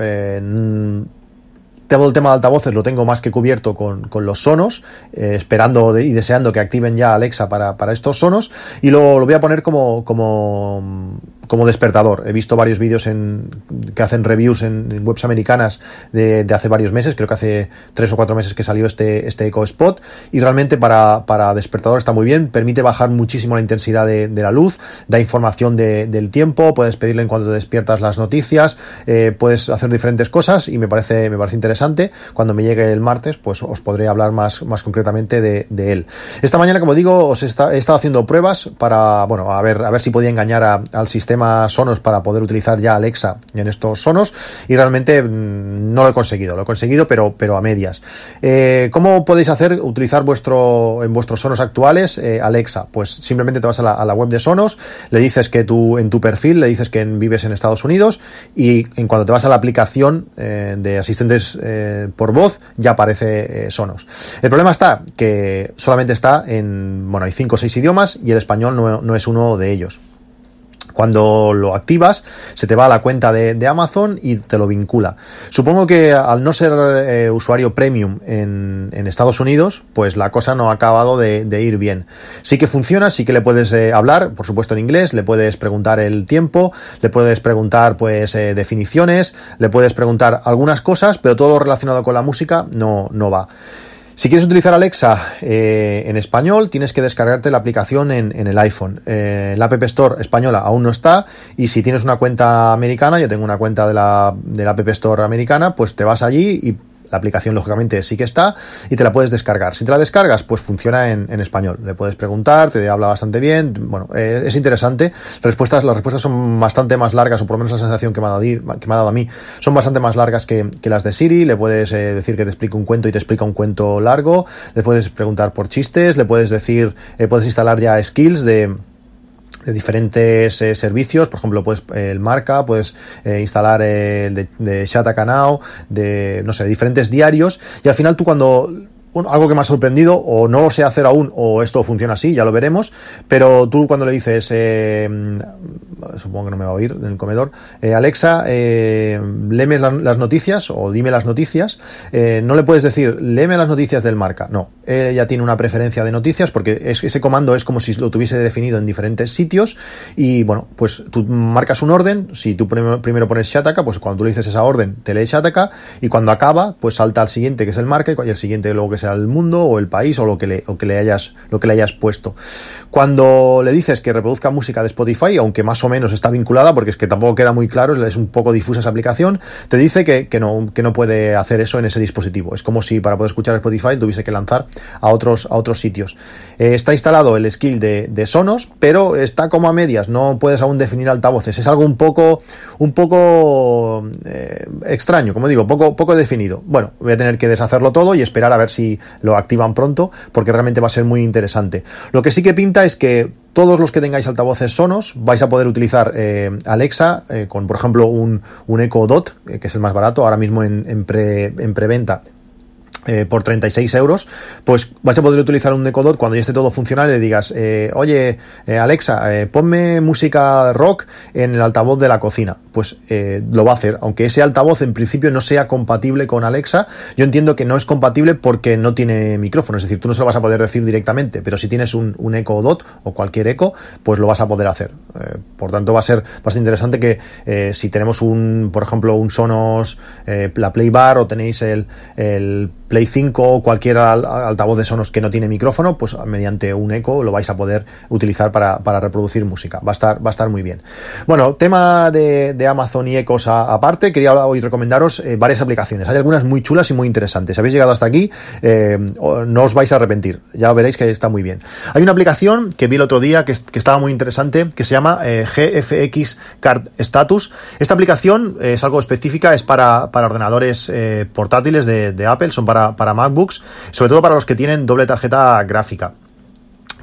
Todo 1.90 2.06
el 2.06 2.14
tema 2.14 2.30
de 2.30 2.36
altavoces 2.36 2.72
lo 2.72 2.84
tengo 2.84 3.04
más 3.04 3.20
que 3.20 3.32
cubierto 3.32 3.74
con, 3.74 4.08
los 4.14 4.44
sonos, 4.44 4.84
eh, 5.12 5.34
esperando 5.34 5.98
y 5.98 6.12
deseando 6.12 6.52
que 6.52 6.60
activen 6.60 6.96
ya 6.96 7.16
Alexa 7.16 7.50
para, 7.50 7.92
estos 7.92 8.20
sonos. 8.20 8.52
Y 8.84 8.92
lo, 8.92 9.20
lo 9.20 9.26
voy 9.26 9.34
a 9.34 9.40
poner 9.40 9.64
como, 9.64 10.06
como 10.06 11.20
como 11.50 11.66
despertador. 11.66 12.24
He 12.28 12.32
visto 12.32 12.56
varios 12.56 12.78
vídeos 12.78 13.08
en, 13.08 13.50
que 13.96 14.04
hacen 14.04 14.24
reviews 14.24 14.62
en, 14.62 15.02
webs 15.04 15.26
americanas 15.26 15.82
de, 16.14 16.46
hace 16.54 16.68
varios 16.68 16.94
meses, 16.94 17.16
creo 17.16 17.28
que 17.28 17.34
hace 17.34 17.70
tres 17.96 18.14
o 18.14 18.16
cuatro 18.16 18.36
meses 18.36 18.54
que 18.54 18.64
salió 18.64 18.86
este, 18.86 19.28
este 19.28 19.48
Eco 19.48 19.64
Spot, 19.64 20.00
y 20.32 20.40
realmente 20.40 20.78
para, 20.78 21.26
para 21.26 21.54
despertador 21.56 21.98
está 21.98 22.14
muy 22.14 22.26
bien, 22.26 22.50
permite 22.50 22.84
bajar 22.84 23.10
muchísimo 23.10 23.56
la 23.56 23.62
intensidad 23.62 24.06
de, 24.06 24.30
la 24.30 24.52
luz, 24.52 24.78
da 25.08 25.20
información 25.20 25.76
del 25.76 26.30
tiempo, 26.30 26.74
puedes 26.76 26.98
pedirle 26.98 27.24
en 27.24 27.28
cuanto 27.28 27.50
te 27.50 27.56
despiertas 27.56 28.00
las 28.00 28.20
noticias, 28.20 28.78
eh, 29.08 29.36
puedes 29.38 29.70
hacer 29.70 29.90
diferentes 29.90 30.30
cosas 30.30 30.68
y 30.68 30.78
me 30.78 30.88
parece, 30.88 31.32
me 31.32 31.38
parece 31.38 31.56
interesante. 31.56 32.12
Cuando 32.34 32.54
me 32.54 32.64
llegue 32.64 32.94
el 32.94 33.02
martes, 33.02 33.38
pues 33.38 33.64
os 33.64 33.82
podré 33.82 34.08
hablar 34.08 34.32
más, 34.32 34.62
más 34.64 34.84
concretamente 34.84 35.42
de, 35.42 35.68
él. 35.92 36.06
Esta 36.44 36.60
mañana, 36.60 36.80
como 36.80 36.94
digo, 36.94 37.28
os 37.28 37.42
he 37.42 37.48
estado 37.48 37.96
haciendo 37.96 38.26
pruebas 38.28 38.70
para, 38.78 39.24
bueno, 39.26 39.52
a 39.52 39.62
ver, 39.64 39.84
a 39.84 39.90
ver 39.90 40.00
si 40.00 40.12
podía 40.12 40.30
engañar 40.30 40.84
al 40.92 41.08
sistema 41.08 41.39
Sonos 41.70 42.00
para 42.00 42.24
poder 42.24 42.44
utilizar 42.44 42.80
ya 42.80 42.96
Alexa 42.96 43.38
en 43.54 43.68
estos 43.68 44.02
Sonos 44.02 44.34
y 44.68 44.76
realmente 44.76 45.22
mm, 45.22 45.94
no 45.94 46.04
lo 46.04 46.10
he 46.10 46.14
conseguido, 46.14 46.56
lo 46.56 46.64
he 46.64 46.66
conseguido 46.66 47.08
pero, 47.08 47.36
pero 47.38 47.58
a 47.58 47.62
medias. 47.62 48.02
Eh, 48.42 48.90
¿Cómo 48.92 49.26
podéis 49.26 49.50
hacer 49.50 49.80
utilizar 49.82 50.24
vuestro 50.24 51.04
en 51.04 51.14
vuestros 51.14 51.42
Sonos 51.42 51.60
actuales 51.60 52.18
eh, 52.18 52.42
Alexa? 52.42 52.88
Pues 52.92 53.10
simplemente 53.10 53.60
te 53.60 53.68
vas 53.68 53.80
a 53.80 54.06
la, 54.06 54.14
web 54.14 54.30
de 54.30 54.40
Sonos, 54.40 54.78
le 55.10 55.20
dices 55.20 55.50
que 55.50 55.64
tú 55.64 55.98
en 55.98 56.10
tu 56.10 56.20
perfil 56.20 56.60
le 56.60 56.68
dices 56.68 56.90
que 56.90 57.04
vives 57.06 57.44
en 57.44 57.52
Estados 57.52 57.84
Unidos 57.84 58.20
y 58.56 58.86
en 58.96 59.08
cuanto 59.08 59.26
te 59.26 59.32
vas 59.32 59.46
a 59.46 59.50
la 59.50 59.56
aplicación 59.56 60.28
eh, 60.38 60.76
de 60.78 60.98
asistentes 60.98 61.58
por 62.16 62.34
voz 62.34 62.60
ya 62.78 62.92
aparece 62.92 63.72
Sonos. 63.72 64.08
El 64.42 64.50
problema 64.50 64.72
está 64.72 65.02
que 65.16 65.74
solamente 65.78 66.14
está 66.14 66.44
en, 66.48 67.12
bueno, 67.12 67.26
hay 67.26 67.32
cinco 67.32 67.56
o 67.56 67.58
seis 67.58 67.76
idiomas 67.78 68.20
y 68.24 68.32
el 68.32 68.38
español 68.38 68.76
no 68.76 69.16
es 69.16 69.28
uno 69.28 69.58
de 69.58 69.72
ellos. 69.72 70.00
Cuando 71.00 71.54
lo 71.54 71.76
activas, 71.76 72.26
se 72.56 72.68
te 72.68 72.76
va 72.76 72.88
a 72.88 72.90
la 72.90 73.02
cuenta 73.02 73.32
de, 73.32 73.68
Amazon 73.68 74.20
y 74.22 74.36
te 74.36 74.58
lo 74.58 74.68
vincula. 74.68 75.16
Supongo 75.50 75.88
que 75.88 76.12
al 76.12 76.44
no 76.44 76.52
ser 76.52 76.74
eh, 76.76 77.32
usuario 77.32 77.74
premium 77.74 78.20
en, 78.26 78.90
Estados 79.08 79.40
Unidos, 79.40 79.82
pues 79.94 80.18
la 80.18 80.30
cosa 80.30 80.56
no 80.56 80.70
ha 80.70 80.74
acabado 80.74 81.18
de, 81.18 81.62
ir 81.64 81.78
bien. 81.78 82.06
Sí 82.42 82.58
que 82.58 82.68
funciona, 82.68 83.12
sí 83.12 83.24
que 83.24 83.32
le 83.32 83.40
puedes 83.40 83.72
eh, 83.72 83.94
hablar, 83.94 84.32
por 84.32 84.46
supuesto 84.46 84.74
en 84.74 84.82
inglés, 84.82 85.14
le 85.14 85.24
puedes 85.24 85.56
preguntar 85.56 86.02
el 86.02 86.26
tiempo, 86.26 86.74
le 87.00 87.10
puedes 87.10 87.40
preguntar 87.40 87.96
pues 87.96 88.36
eh, 88.36 88.54
definiciones, 88.54 89.36
le 89.58 89.70
puedes 89.70 89.94
preguntar 89.94 90.42
algunas 90.44 90.82
cosas, 90.82 91.18
pero 91.18 91.38
todo 91.38 91.48
lo 91.48 91.60
relacionado 91.60 92.04
con 92.04 92.14
la 92.14 92.24
música 92.24 92.66
no, 92.74 93.08
no 93.14 93.32
va. 93.32 93.48
Si 94.20 94.28
quieres 94.28 94.48
utilizar 94.48 94.74
Alexa 94.74 95.38
eh, 95.40 96.04
en 96.08 96.18
español, 96.18 96.70
tienes 96.70 96.92
que 96.92 97.02
descargarte 97.02 97.50
la 97.52 97.60
aplicación 97.60 98.12
en, 98.12 98.36
el 98.36 98.58
iPhone. 98.58 99.00
Eh, 99.06 99.56
la 99.58 99.64
App 99.64 99.82
Store 99.84 100.16
española 100.20 100.60
aún 100.60 100.84
no 100.84 100.90
está 100.90 101.26
y 101.56 101.70
si 101.70 101.82
tienes 101.82 102.04
una 102.04 102.18
cuenta 102.18 102.74
americana, 102.74 103.18
yo 103.22 103.30
tengo 103.30 103.46
una 103.46 103.58
cuenta 103.58 103.88
de 103.88 103.94
la, 103.94 104.36
de 104.36 104.66
la 104.66 104.72
App 104.72 104.86
Store 104.90 105.24
americana, 105.24 105.74
pues 105.74 105.96
te 105.96 106.04
vas 106.04 106.22
allí 106.22 106.60
y 106.62 106.76
la 107.12 107.18
aplicación, 107.18 107.56
lógicamente, 107.56 108.02
sí 108.04 108.18
que 108.18 108.24
está 108.24 108.56
y 108.90 108.96
te 108.96 109.04
la 109.04 109.12
puedes 109.12 109.32
descargar. 109.32 109.76
Si 109.76 109.86
te 109.86 109.92
la 109.92 109.98
descargas, 109.98 110.44
pues 110.44 110.62
funciona 110.62 111.12
en, 111.12 111.40
español. 111.40 111.80
Le 111.84 111.94
puedes 111.94 112.16
preguntar, 112.16 112.72
te 112.72 112.88
habla 112.90 113.08
bastante 113.08 113.40
bien. 113.40 113.74
Bueno, 113.80 114.10
eh, 114.16 114.44
es 114.46 114.56
interesante. 114.56 115.14
Respuestas, 115.42 115.84
las 115.84 115.96
respuestas 115.96 116.22
son 116.22 116.60
bastante 116.60 116.98
más 116.98 117.14
largas, 117.14 117.42
o 117.42 117.48
por 117.48 117.56
lo 117.56 117.60
menos 117.60 117.72
la 117.72 117.78
sensación 117.78 118.14
que 118.14 118.22
me 118.22 118.28
ha 118.28 118.32
dado, 118.32 118.42
que 118.42 118.88
me 118.88 118.94
ha 118.94 118.98
dado 118.98 119.10
a 119.10 119.14
mí, 119.14 119.28
son 119.60 119.74
bastante 119.74 120.00
más 120.00 120.16
largas 120.16 120.46
que, 120.46 120.70
las 120.84 121.04
de 121.04 121.14
Siri. 121.14 121.46
Le 121.46 121.56
puedes 121.56 121.92
eh, 121.92 122.14
decir 122.14 122.36
que 122.36 122.44
te 122.44 122.50
explique 122.50 122.76
un 122.76 122.86
cuento 122.86 123.08
y 123.08 123.12
te 123.12 123.18
explica 123.18 123.46
un 123.46 123.54
cuento 123.54 124.00
largo. 124.00 124.46
Le 124.76 124.84
puedes 124.84 125.10
preguntar 125.10 125.54
por 125.54 125.70
chistes. 125.70 126.18
Le 126.18 126.26
puedes 126.26 126.50
decir, 126.50 126.96
eh, 127.18 127.28
puedes 127.28 127.46
instalar 127.46 127.80
ya 127.80 128.02
skills 128.02 128.44
de 128.44 128.76
de 129.70 129.74
diferentes 129.74 130.62
eh, 130.62 130.74
servicios, 130.74 131.28
por 131.28 131.38
ejemplo, 131.38 131.64
pues 131.64 131.84
el 131.94 132.20
marca, 132.20 132.66
puedes 132.66 132.96
eh, 133.24 133.40
instalar 133.40 133.82
el 133.82 134.34
de, 134.34 134.50
de 134.58 134.86
Shataka 134.86 135.26
Now, 135.26 135.60
de 135.90 136.42
no 136.44 136.54
sé, 136.54 136.66
diferentes 136.66 137.10
diarios, 137.10 137.60
y 137.84 137.90
al 137.90 137.96
final 137.96 138.16
tú 138.16 138.24
cuando 138.24 138.72
algo 139.16 139.48
que 139.48 139.56
me 139.56 139.62
ha 139.62 139.64
sorprendido, 139.64 140.16
o 140.16 140.48
no 140.48 140.62
lo 140.62 140.70
sé 140.70 140.84
hacer 140.84 141.06
aún, 141.06 141.32
o 141.36 141.64
esto 141.64 141.84
funciona 141.84 142.14
así, 142.14 142.34
ya 142.34 142.46
lo 142.46 142.52
veremos, 142.52 142.94
pero 143.28 143.68
tú 143.68 143.88
cuando 143.88 144.06
le 144.06 144.12
dices, 144.12 144.48
eh, 144.52 145.10
supongo 146.18 146.46
que 146.46 146.52
no 146.52 146.58
me 146.58 146.66
va 146.66 146.72
a 146.72 146.74
oír 146.74 146.96
en 147.00 147.06
el 147.06 147.18
comedor, 147.18 147.52
eh, 147.82 147.94
Alexa, 147.94 148.44
eh, 148.48 149.20
léeme 149.50 149.80
las 149.80 150.18
noticias 150.18 150.70
o 150.70 150.92
dime 150.92 151.12
las 151.12 151.26
noticias, 151.26 151.80
eh, 152.12 152.42
no 152.44 152.56
le 152.56 152.64
puedes 152.64 152.84
decir, 152.84 153.22
léeme 153.22 153.58
las 153.58 153.68
noticias 153.68 154.04
del 154.04 154.16
marca, 154.16 154.48
no, 154.52 154.70
ella 154.90 155.28
tiene 155.28 155.44
una 155.44 155.56
preferencia 155.56 156.04
de 156.04 156.12
noticias 156.12 156.50
porque 156.52 156.82
ese 156.84 157.22
comando 157.22 157.56
es 157.56 157.64
como 157.64 157.80
si 157.80 157.94
lo 157.94 158.10
tuviese 158.10 158.38
definido 158.38 158.78
en 158.80 158.86
diferentes 158.86 159.32
sitios 159.32 159.78
y 160.16 160.44
bueno, 160.44 160.68
pues 160.76 161.04
tú 161.12 161.24
marcas 161.24 161.82
un 161.82 161.92
orden, 161.92 162.30
si 162.34 162.56
tú 162.56 162.68
primero, 162.68 163.28
pones 163.28 163.48
Shataka, 163.48 163.84
pues 163.84 164.00
cuando 164.00 164.20
tú 164.20 164.24
le 164.24 164.32
dices 164.32 164.48
esa 164.48 164.64
orden, 164.64 164.96
te 165.04 165.14
lee 165.14 165.26
Shataka 165.26 165.72
y 166.02 166.08
cuando 166.08 166.32
acaba, 166.32 166.76
pues 166.80 166.96
salta 166.96 167.22
al 167.22 167.30
siguiente 167.30 167.66
que 167.66 167.72
es 167.72 167.78
el 167.78 167.86
marca 167.86 168.14
y 168.26 168.30
el 168.30 168.36
siguiente 168.36 168.74
luego 168.74 168.90
que 168.90 168.98
sea 168.98 169.14
el 169.14 169.28
mundo 169.28 169.64
o 169.64 169.78
el 169.78 169.88
país 169.88 170.18
o 170.20 170.26
lo 170.26 170.38
que 170.38 170.48
le, 170.48 170.64
que 170.78 170.86
le 170.86 170.98
hayas, 170.98 171.36
lo 171.52 171.60
que 171.60 171.68
le 171.68 171.74
hayas 171.74 171.94
puesto. 171.94 172.36
Cuando 172.90 173.62
le 173.64 173.72
dices 173.72 174.02
que 174.02 174.12
reproduzca 174.12 174.50
música 174.50 174.82
de 174.82 174.88
Spotify, 174.88 175.38
aunque 175.38 175.62
más 175.62 175.84
o 175.84 175.90
menos 175.90 176.12
está 176.14 176.32
vinculada, 176.32 176.74
porque 176.74 176.90
es 176.90 176.98
que 176.98 177.06
tampoco 177.06 177.36
queda 177.36 177.54
muy 177.54 177.68
claro, 177.68 177.94
es 178.06 178.16
un 178.16 178.28
poco 178.28 178.52
difusa 178.52 178.80
esa 178.80 178.90
aplicación, 178.90 179.40
te 179.68 179.78
dice 179.78 180.04
que, 180.04 180.40
no, 180.40 180.72
que 180.74 180.82
no 180.82 180.94
puede 180.94 181.36
hacer 181.36 181.62
eso 181.62 181.78
en 181.78 181.86
ese 181.86 182.00
dispositivo. 182.00 182.56
Es 182.56 182.64
como 182.64 182.82
si 182.82 183.00
para 183.00 183.18
poder 183.18 183.30
escuchar 183.30 183.56
Spotify 183.56 183.98
tuviese 183.98 184.24
que 184.24 184.32
lanzar 184.32 184.66
a 185.02 185.10
otros, 185.10 185.48
a 185.50 185.56
otros 185.56 185.80
sitios. 185.80 186.16
Eh, 186.60 186.76
está 186.76 186.92
instalado 186.92 187.38
el 187.38 187.50
skill 187.50 187.80
de, 187.80 188.26
Sonos, 188.26 188.68
pero 188.80 189.16
está 189.16 189.48
como 189.48 189.70
a 189.70 189.74
medias, 189.74 190.10
no 190.10 190.38
puedes 190.40 190.62
aún 190.62 190.78
definir 190.78 191.08
altavoces. 191.08 191.58
Es 191.58 191.68
algo 191.68 191.86
un 191.86 191.96
poco, 191.96 192.42
un 192.80 192.92
poco 192.92 194.06
eh, 194.26 194.68
extraño, 194.86 195.34
como 195.34 195.48
digo, 195.48 195.66
poco, 195.66 195.96
poco 195.96 196.18
definido. 196.18 196.62
Bueno, 196.66 196.92
voy 197.00 197.14
a 197.14 197.18
tener 197.18 197.38
que 197.38 197.48
deshacerlo 197.48 197.94
todo 197.94 198.14
y 198.14 198.22
esperar 198.22 198.52
a 198.52 198.58
ver 198.58 198.70
si 198.70 199.00
lo 199.22 199.38
activan 199.38 199.74
pronto, 199.74 200.12
porque 200.34 200.52
realmente 200.52 200.82
va 200.82 200.88
a 200.88 200.92
ser 200.92 201.06
muy 201.06 201.24
interesante. 201.24 201.86
Lo 202.12 202.22
que 202.22 202.30
sí 202.30 202.44
que 202.44 202.54
pinta 202.54 202.84
es 202.84 202.98
que 202.98 203.32
todos 203.54 203.80
los 203.80 203.94
que 203.94 204.02
tengáis 204.02 204.28
altavoces 204.28 204.76
Sonos 204.76 205.14
vais 205.16 205.42
a 205.42 205.48
poder 205.48 205.66
utilizar 205.66 206.12
eh, 206.14 206.52
Alexa 206.66 207.24
con, 207.48 207.68
por 207.68 207.78
ejemplo, 207.78 208.08
un, 208.08 208.42
un 208.68 208.82
Echo 208.82 209.08
Dot, 209.08 209.34
que 209.46 209.66
es 209.66 209.76
el 209.76 209.82
más 209.82 209.94
barato, 209.94 210.26
ahora 210.26 210.38
mismo 210.38 210.62
en, 210.62 210.86
en, 210.90 211.06
pre, 211.06 211.46
en 211.46 211.74
preventa 211.74 212.22
eh, 213.08 213.26
por 213.28 213.44
36 213.44 213.94
euros, 213.96 214.28
pues 214.64 214.94
vais 215.04 215.18
a 215.18 215.22
poder 215.22 215.40
utilizar 215.40 215.74
un 215.74 215.84
decodor 215.84 216.18
cuando 216.18 216.36
ya 216.36 216.42
esté 216.42 216.54
todo 216.54 216.72
funcional 216.72 217.10
y 217.10 217.14
le 217.14 217.20
digas, 217.20 217.54
eh, 217.56 217.92
oye, 217.94 218.38
eh, 218.68 218.78
Alexa, 218.78 219.24
ponme 219.52 220.02
música 220.02 220.74
rock 220.74 221.06
en 221.34 221.56
el 221.56 221.62
altavoz 221.62 222.00
de 222.00 222.08
la 222.08 222.20
cocina. 222.20 222.58
pues 222.72 222.96
eh, 223.10 223.42
lo 223.52 223.66
va 223.66 223.72
a 223.72 223.76
hacer. 223.76 223.98
Aunque 224.00 224.26
ese 224.26 224.42
altavoz 224.42 224.82
en 224.82 224.94
principio 224.94 225.32
no 225.32 225.42
sea 225.42 225.68
compatible 225.68 226.28
con 226.28 226.44
Alexa, 226.46 226.88
yo 227.18 227.26
entiendo 227.26 227.56
que 227.56 227.66
no 227.66 227.76
es 227.76 227.84
compatible 227.84 228.36
porque 228.36 228.78
no 228.78 228.94
tiene 228.94 229.38
micrófono, 229.38 229.78
es 229.78 229.84
decir, 229.84 230.00
tú 230.00 230.08
no 230.08 230.14
se 230.14 230.22
lo 230.22 230.28
vas 230.28 230.38
a 230.38 230.42
poder 230.42 230.62
decir 230.62 230.86
directamente, 230.86 231.42
pero 231.42 231.58
si 231.58 231.68
tienes 231.68 231.94
un, 231.94 232.16
un 232.18 232.36
Echo 232.36 232.62
Dot 232.62 232.86
o 233.04 233.14
cualquier 233.14 233.48
Echo, 233.48 233.74
pues 234.04 234.18
lo 234.20 234.28
vas 234.28 234.40
a 234.40 234.48
poder 234.48 234.68
hacer. 234.68 234.92
Eh, 235.20 235.38
por 235.58 235.72
tanto, 235.72 235.94
va 235.94 236.00
a 236.00 236.04
ser 236.04 236.24
bastante 236.44 236.60
interesante 236.60 237.00
que 237.00 237.20
eh, 237.46 237.72
si 237.74 237.90
tenemos 237.90 238.22
un, 238.22 238.70
por 238.72 238.84
ejemplo, 238.84 239.16
un 239.16 239.30
Sonos, 239.30 239.98
la 240.56 240.72
Play 240.72 240.90
Bar 240.90 241.18
o 241.18 241.28
tenéis 241.28 241.62
el 241.62 242.72
Play 242.90 243.06
5 243.06 243.44
o 243.44 243.64
cualquier 243.64 243.98
altavoz 243.98 244.78
de 244.78 244.84
Sonos 244.84 245.12
que 245.12 245.22
no 245.22 245.30
tiene 245.30 245.48
micrófono, 245.48 245.98
pues 245.98 246.18
mediante 246.26 246.74
un 246.74 246.92
Echo 246.92 247.24
lo 247.24 247.32
vais 247.32 247.50
a 247.50 247.56
poder 247.56 247.86
utilizar 248.10 248.52
para, 248.52 249.00
reproducir 249.00 249.46
música. 249.46 249.80
Va 249.80 249.92
a 249.92 249.94
estar, 249.94 250.26
va 250.26 250.32
a 250.32 250.32
estar 250.32 250.50
muy 250.50 250.64
bien. 250.64 250.82
Bueno, 251.28 251.54
tema 251.54 252.10
de, 252.12 252.68
Amazon 252.68 253.08
y 253.08 253.16
Ecos 253.16 253.48
aparte, 253.48 254.12
quería 254.12 254.34
hoy 254.34 254.60
recomendaros 254.60 255.20
eh, 255.20 255.36
varias 255.38 255.62
aplicaciones. 255.62 256.10
Hay 256.10 256.18
algunas 256.18 256.44
muy 256.44 256.62
chulas 256.62 256.90
y 256.90 256.94
muy 256.94 257.08
interesantes. 257.08 257.56
Si 257.56 257.62
habéis 257.62 257.74
llegado 257.74 257.92
hasta 257.92 258.08
aquí, 258.08 258.32
eh, 258.62 258.98
no 259.46 259.64
os 259.64 259.74
vais 259.74 259.92
a 259.92 259.96
arrepentir. 259.96 260.42
Ya 260.54 260.74
veréis 260.74 260.98
que 260.98 261.10
está 261.10 261.30
muy 261.30 261.44
bien. 261.44 261.62
Hay 261.94 262.02
una 262.02 262.12
aplicación 262.12 262.74
que 262.74 262.88
vi 262.88 262.96
el 262.96 263.04
otro 263.04 263.20
día 263.20 263.46
que, 263.46 263.52
estaba 263.52 264.00
muy 264.00 264.12
interesante, 264.12 264.70
que 264.76 264.84
se 264.84 264.96
llama 264.96 265.20
eh, 265.24 265.46
GFX 265.46 266.40
Card 266.60 266.88
Status. 266.98 267.52
Esta 267.78 267.94
aplicación 267.94 268.58
es 268.62 268.84
algo 268.84 269.00
específica, 269.00 269.54
es 269.54 269.62
para, 269.62 270.10
para 270.12 270.26
ordenadores 270.26 270.92
portátiles 271.34 271.86
de, 271.86 272.14
de 272.14 272.26
Apple, 272.26 272.52
son 272.52 272.66
para, 272.66 272.79
para 272.98 273.14
MacBooks, 273.14 273.64
sobre 273.92 274.10
todo 274.10 274.22
para 274.22 274.36
los 274.36 274.46
que 274.46 274.56
tienen 274.56 274.86
doble 274.86 275.06
tarjeta 275.06 275.64
gráfica. 275.64 276.14